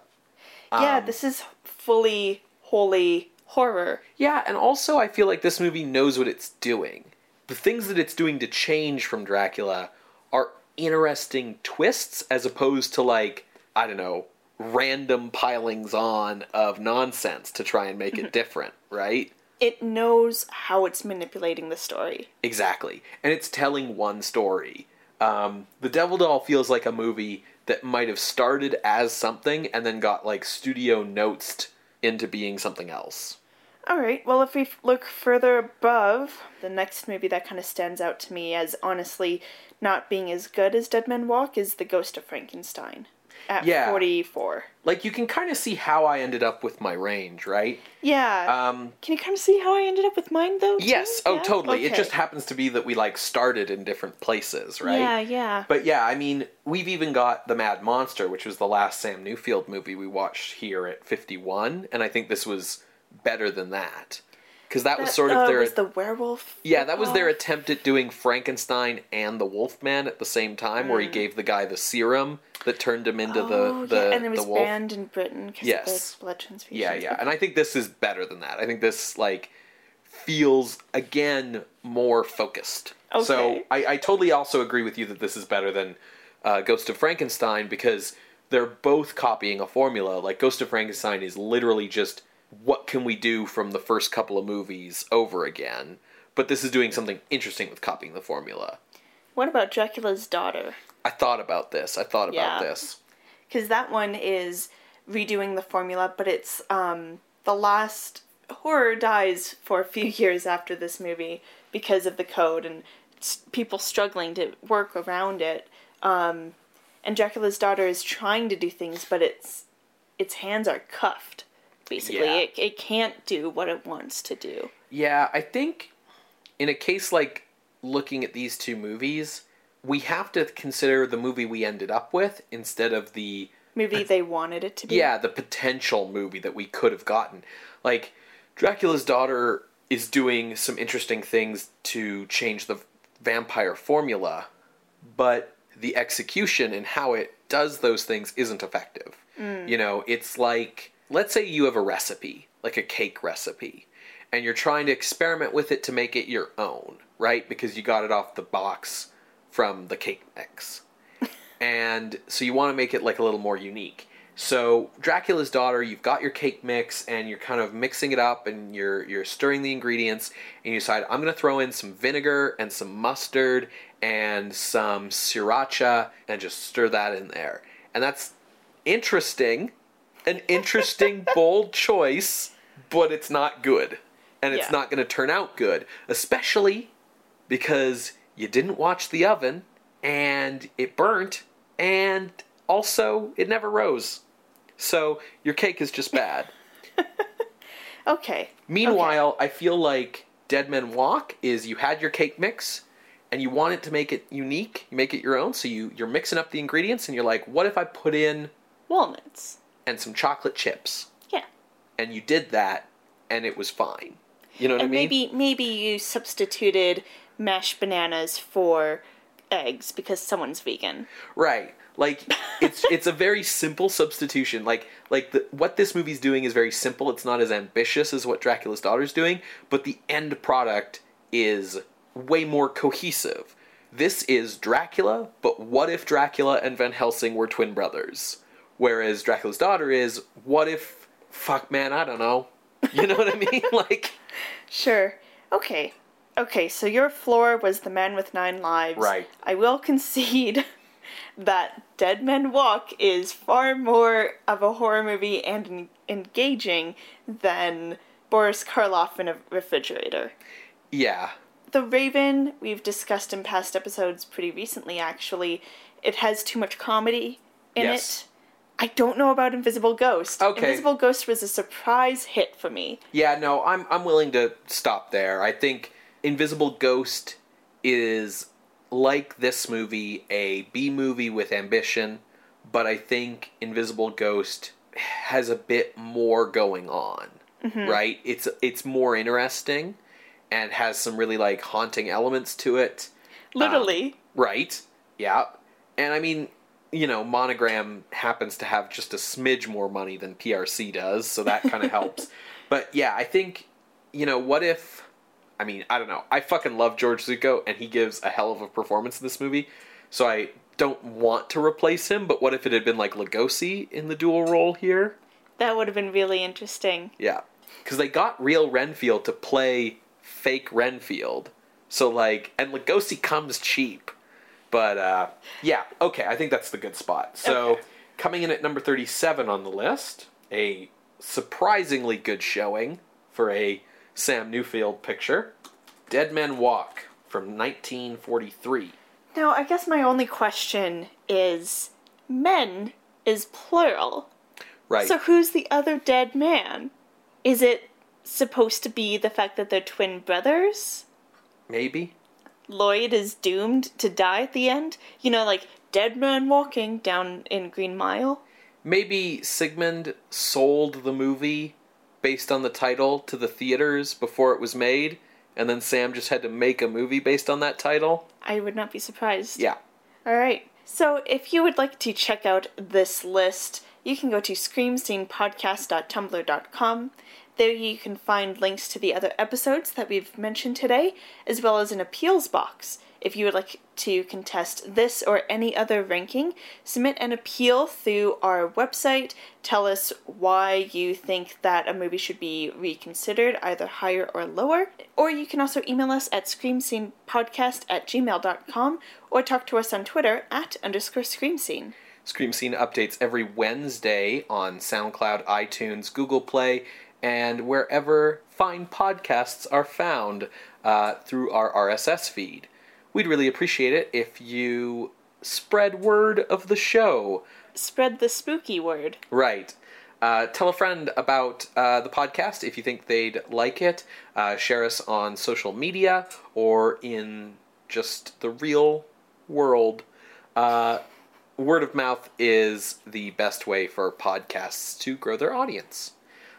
[0.73, 4.03] yeah, Um, this is fully, wholly horror.
[4.17, 7.07] Yeah, and also I feel like this movie knows what it's doing.
[7.49, 9.91] The things that it's doing to change from Dracula
[10.33, 13.47] are interesting twists as opposed to like,
[13.77, 14.27] I don't know,
[14.59, 19.33] random pilings on of nonsense to try and make it different, right?
[19.61, 22.29] It knows how it's manipulating the story.
[22.43, 23.03] Exactly.
[23.23, 24.87] And it's telling one story.
[25.21, 29.87] Um, the Devil Doll feels like a movie that might have started as something and
[29.87, 31.69] then got like studio notes
[32.03, 33.39] into being something else.
[33.87, 34.25] All right.
[34.27, 38.33] Well, if we look further above, the next movie that kind of stands out to
[38.33, 39.43] me as honestly
[39.81, 43.07] not being as good as Dead Men Walk is The Ghost of Frankenstein
[43.49, 43.91] at Yeah.
[43.91, 44.65] 44.
[44.85, 47.81] Like you can kind of see how I ended up with my range, right?
[48.03, 48.69] Yeah.
[48.69, 50.77] Um, Can you kind of see how I ended up with mine though?
[50.79, 50.85] too?
[50.85, 51.43] yes, oh Yeah?
[51.43, 51.85] totally.
[51.87, 54.99] It just happens to be that we like started in different places, right?
[54.99, 55.65] Yeah, yeah.
[55.69, 59.25] But yeah, I mean, we've even got The Mad Monster, which was the last Sam
[59.25, 62.83] Newfield movie we watched here at 51, and I think this was
[63.23, 64.21] better than that.
[64.75, 66.59] Because that, was sort of uh, their was the werewolf.
[66.65, 70.89] Yeah, that was their attempt at doing Frankenstein and the Wolfman at the same time,
[70.89, 74.17] where he gave the guy the serum that turned him into oh, the the, yeah,
[74.17, 74.59] and it was the wolf.
[74.59, 76.15] banned in Britain because Yes.
[76.15, 76.67] of the blood transfusions.
[76.71, 78.59] Yeah, yeah, and I think this is better than that.
[78.59, 79.51] I think this like
[80.03, 82.95] feels again more focused.
[83.23, 83.65] So Okay.
[83.71, 85.95] I, I totally also agree with you that this is better than
[86.45, 88.17] uh, Ghost of Frankenstein because
[88.51, 90.19] they're both copying a formula.
[90.19, 92.23] Like Ghost of Frankenstein is literally just
[92.63, 95.99] what can we do from the first couple of movies over again,
[96.35, 98.79] but this is doing something interesting with copying the formula.
[99.35, 100.75] What about Dracula's daughter?
[101.05, 101.99] I thought about this.
[101.99, 102.69] I thought about Yeah.
[102.69, 102.99] this.
[103.49, 104.69] because that one is
[105.09, 110.75] redoing the formula, but it's um, the last horror dies for a few years after
[110.75, 111.43] this movie
[111.73, 112.83] because of the code and
[113.53, 115.69] people struggling to work around it.
[116.03, 116.55] Um,
[117.05, 119.65] and Dracula's daughter is trying to do things, but its
[120.19, 121.45] its hands are cuffed.
[121.89, 122.37] Basically, Yeah.
[122.37, 124.71] it it can't do what it wants to do.
[124.91, 125.91] Yeah, I think
[126.59, 127.47] in a case like
[127.83, 129.43] looking at these two movies,
[129.85, 134.23] we have to consider the movie we ended up with instead of the Movie they
[134.23, 134.95] wanted it to be.
[134.95, 137.43] yeah, the potential movie that we could have gotten.
[137.83, 138.13] Like
[138.55, 142.79] Dracula's daughter is doing some interesting things to change the
[143.21, 144.47] vampire formula,
[145.17, 149.17] but the execution and how it does those things isn't effective.
[149.39, 149.69] Mm.
[149.69, 153.87] You know, it's like let's say you have a recipe, like a cake recipe,
[154.33, 157.49] and you're trying to experiment with it to make it your own, right?
[157.49, 159.13] Because you got it off the box
[159.51, 160.83] from the cake mix
[161.61, 164.09] and so you want to make it like a little more unique.
[164.37, 168.49] So Dracula's daughter, you've got your cake mix and you're kind of mixing it up
[168.49, 170.33] and you're you're stirring the ingredients
[170.65, 173.69] and you decide I'm going to throw in some vinegar and some mustard
[174.03, 177.63] and some sriracha and just stir that in there.
[177.95, 178.33] And that's
[178.85, 179.71] interesting,
[180.27, 182.53] an interesting bold choice,
[182.91, 183.99] but it's not good.
[184.43, 184.73] And it's Yeah.
[184.73, 186.91] not going to turn out good, especially
[187.49, 189.65] because you didn't watch the oven
[190.03, 191.45] and it burnt
[191.79, 192.31] and
[192.67, 194.21] also it never rose.
[194.77, 196.49] So your cake is just bad.
[198.07, 198.51] Okay.
[198.69, 202.83] Meanwhile, I feel like Dead Men Walk is you had your cake mix
[203.33, 205.91] and you want it to make it unique, you make it your own, so you
[205.97, 208.51] you're mixing up the ingredients and you're like, what if I put in
[208.89, 209.59] Walnuts.
[209.87, 211.09] And some chocolate chips?
[211.31, 211.45] Yeah.
[211.99, 212.89] And you did that
[213.31, 214.15] and it was fine.
[214.59, 215.01] You know what and I mean?
[215.01, 217.03] maybe maybe you substituted
[217.39, 219.03] mashed bananas for
[219.51, 221.07] eggs because someone's vegan.
[221.35, 221.75] Right.
[221.97, 222.27] Like
[222.61, 224.65] it's it's a very simple substitution.
[224.65, 227.11] Like like the, what this movie's doing is very simple.
[227.11, 231.01] It's not as ambitious as what Dracula's daughter's doing, but the end product
[231.33, 231.81] is
[232.15, 233.57] way more cohesive.
[233.93, 238.39] This is Dracula, but what if Dracula and Van Helsing were twin brothers?
[238.77, 242.49] Whereas Dracula's daughter is what if fuck man, I don't know.
[242.93, 243.63] You know what I mean?
[243.73, 244.13] Like
[244.69, 245.15] Sure.
[245.53, 245.95] Okay.
[246.37, 248.99] Okay, so your floor was the man with nine lives.
[248.99, 249.29] Right.
[249.45, 250.65] I will concede
[251.39, 256.97] that Dead Men Walk is far more of a horror movie and en- engaging
[257.29, 257.99] than
[258.31, 260.33] Boris Karloff in a refrigerator.
[260.91, 261.31] Yeah.
[261.71, 265.63] The Raven, we've discussed in past episodes pretty recently, actually.
[266.03, 267.39] It has too much comedy
[267.77, 267.91] in it.
[267.91, 268.29] Yes.
[268.79, 270.43] I don't know about Invisible Ghost.
[270.43, 270.71] Okay.
[270.71, 272.99] Invisible Ghost was a surprise hit for me.
[273.13, 275.43] Yeah, no, I'm I'm willing to stop there.
[275.43, 277.37] I think Invisible Ghost
[277.83, 278.47] is
[278.91, 282.21] like this movie, a B movie with ambition,
[282.71, 287.29] but I think Invisible Ghost has a bit more going on.
[287.65, 287.89] Mm-hmm.
[287.89, 288.21] Right?
[288.25, 289.95] It's it's more interesting
[290.51, 293.11] and has some really like haunting elements to it.
[293.55, 294.05] Literally.
[294.05, 294.83] Um, right.
[295.19, 295.45] Yeah.
[295.97, 296.49] And I mean,
[296.95, 301.43] you know, Monogram happens to have just a smidge more money than PRC does, so
[301.45, 302.29] that kind of helps.
[302.69, 303.67] But yeah, I think,
[304.13, 305.05] you know, what if
[305.59, 306.25] I mean, I don't know.
[306.31, 309.41] I fucking love George Zucco and he gives a hell of a performance in this
[309.41, 309.69] movie.
[310.11, 313.91] So I don't want to replace him, but what if it had been like Lugosi
[313.91, 315.17] in the dual role here?
[315.59, 317.13] that would have been really interesting.
[317.17, 317.43] Yeah.
[317.85, 321.51] Cuz they got real Renfield to play fake Renfield.
[321.89, 324.11] So like and Lugosi comes cheap.
[324.75, 325.29] But uh
[325.63, 327.39] yeah, okay, I think that's the good spot.
[327.39, 327.83] So Okay.
[328.17, 332.99] coming in at number 37 on the list, a surprisingly good showing
[333.31, 333.85] for a
[334.17, 335.53] Sam Newfield picture.
[336.11, 338.91] Dead Men Walk from 1943.
[339.37, 341.91] Now, I guess my only question is
[342.29, 342.93] men
[343.25, 344.29] is plural.
[344.89, 345.07] Right.
[345.07, 346.91] So who's the other dead man?
[347.45, 347.91] Is it
[348.25, 351.05] supposed to be the fact that they're twin brothers?
[351.69, 352.15] Maybe.
[352.69, 354.97] Lloyd is doomed to die at the end?
[355.21, 358.43] You know, like dead man walking down in Green Mile?
[358.83, 361.77] Maybe Sigmund sold the movie
[362.21, 365.19] based on the title to the theaters before it was made,
[365.57, 368.29] and then Sam just had to make a movie based on that title.
[368.43, 369.61] I would not be surprised.
[369.61, 369.77] Yeah.
[370.27, 370.69] All right.
[370.87, 377.11] So, if you would like to check out this list, you can go to screamscenepodcast.tumblr.com.
[377.57, 381.15] There you can find links to the other episodes that we've mentioned today,
[381.47, 382.99] as well as an appeals box.
[383.21, 386.53] If you would like to contest this or any other ranking,
[386.83, 389.33] submit an appeal through our website.
[389.63, 394.91] Tell us why you think that a movie should be reconsidered, either higher or lower.
[395.17, 398.99] Or you can also email us at screamscenepodcast at gmail.com
[399.31, 401.95] or talk to us on Twitter at underscore screamscene.
[402.27, 406.85] Scream Scene updates every Wednesday on SoundCloud, iTunes, Google Play,
[407.25, 410.47] and wherever fine podcasts are found
[410.85, 412.69] uh, through our RSS feed.
[413.15, 415.11] We'd really appreciate it if you
[415.41, 417.43] spread word of the show.
[417.73, 419.17] Spread the spooky word.
[419.31, 419.75] Right.
[420.21, 424.05] Uh, tell a friend about uh, the podcast if you think they'd like it.
[424.37, 427.55] Uh, share us on social media or in
[427.89, 429.07] just the real
[429.49, 430.03] world.
[430.55, 430.99] Uh,
[431.57, 436.13] word of mouth is the best way for podcasts to grow their audience.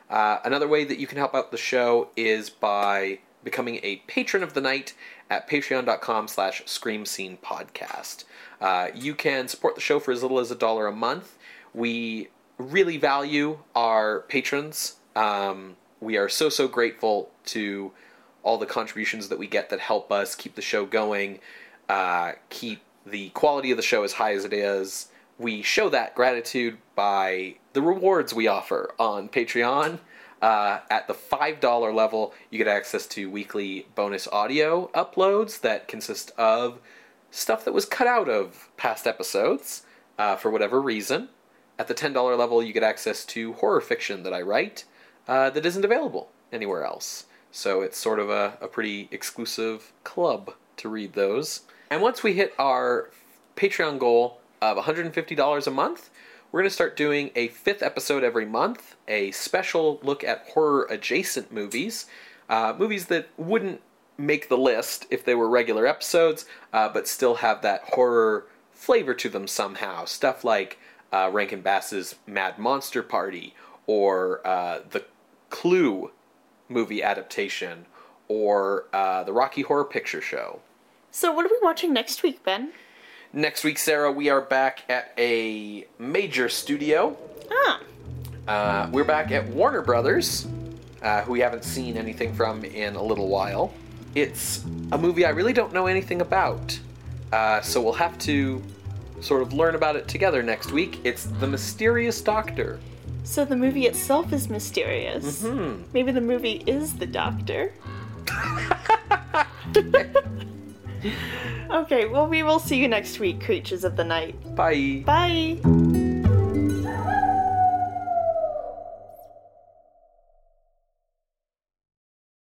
[0.10, 4.44] Uh, another way that you can help out the show is by becoming a patron
[4.44, 4.94] of the night
[5.30, 8.24] at patreon.com slash scream scene podcast
[8.62, 11.38] uh, you can support the show for as little as a dollar a month.
[11.74, 14.96] We really value our patrons.
[15.16, 17.92] Um, we are so so grateful to
[18.44, 21.40] all the contributions that we get that help us keep the show going
[21.90, 26.16] uh, keep the quality of the show as high as it is we show that
[26.16, 30.00] gratitude by the rewards we offer on patreon
[30.42, 36.32] uh, at the $5 level, you get access to weekly bonus audio uploads that consist
[36.38, 36.80] of
[37.32, 39.84] stuff that was cut out of past episodes
[40.20, 41.30] uh, for whatever reason.
[41.80, 44.86] At the $10 level, you get access to horror fiction that I write
[45.28, 47.26] uh, that isn't available anywhere else.
[47.52, 51.62] So it's sort of a, a pretty exclusive club to read those.
[51.90, 53.10] And once we hit our
[53.56, 54.42] Patreon goal
[54.72, 56.10] of $150 a month,
[56.52, 60.88] we're going to start doing a fifth episode every month, a special look at horror
[60.90, 62.06] adjacent movies,
[62.50, 63.82] uh, movies that wouldn't
[64.18, 69.14] make the list if they were regular episodes, uh, but still have that horror flavor
[69.14, 70.06] to them somehow.
[70.06, 70.80] Stuff like
[71.12, 73.54] uh, Rankin Bass's Mad Monster Party,
[73.88, 75.06] or uh, the
[75.50, 76.12] Clue
[76.70, 77.86] movie adaptation,
[78.28, 80.60] or uh, the Rocky Horror Picture Show.
[81.12, 82.74] So, what are we watching next week, Ben?
[83.36, 87.16] Next week, Sarah, we are back at a major studio.
[87.52, 87.82] Ah,
[88.48, 90.48] Uh, we're back at Warner Brothers,
[91.02, 93.74] uh, who we haven't seen anything from in a little while.
[94.14, 94.64] It's
[94.94, 96.80] a movie I really don't know anything about,
[97.34, 98.64] uh, so we'll have to
[99.20, 101.00] sort of learn about it together next week.
[101.04, 102.80] It's The Mysterious Doctor.
[103.26, 105.42] so the movie itself is mysterious.
[105.42, 105.82] Hmm.
[105.92, 107.74] Maybe the movie is the doctor.
[111.70, 114.36] okay, well, we will see you next week, creatures of the night.
[114.56, 115.04] Bye.
[115.06, 116.05] Bye!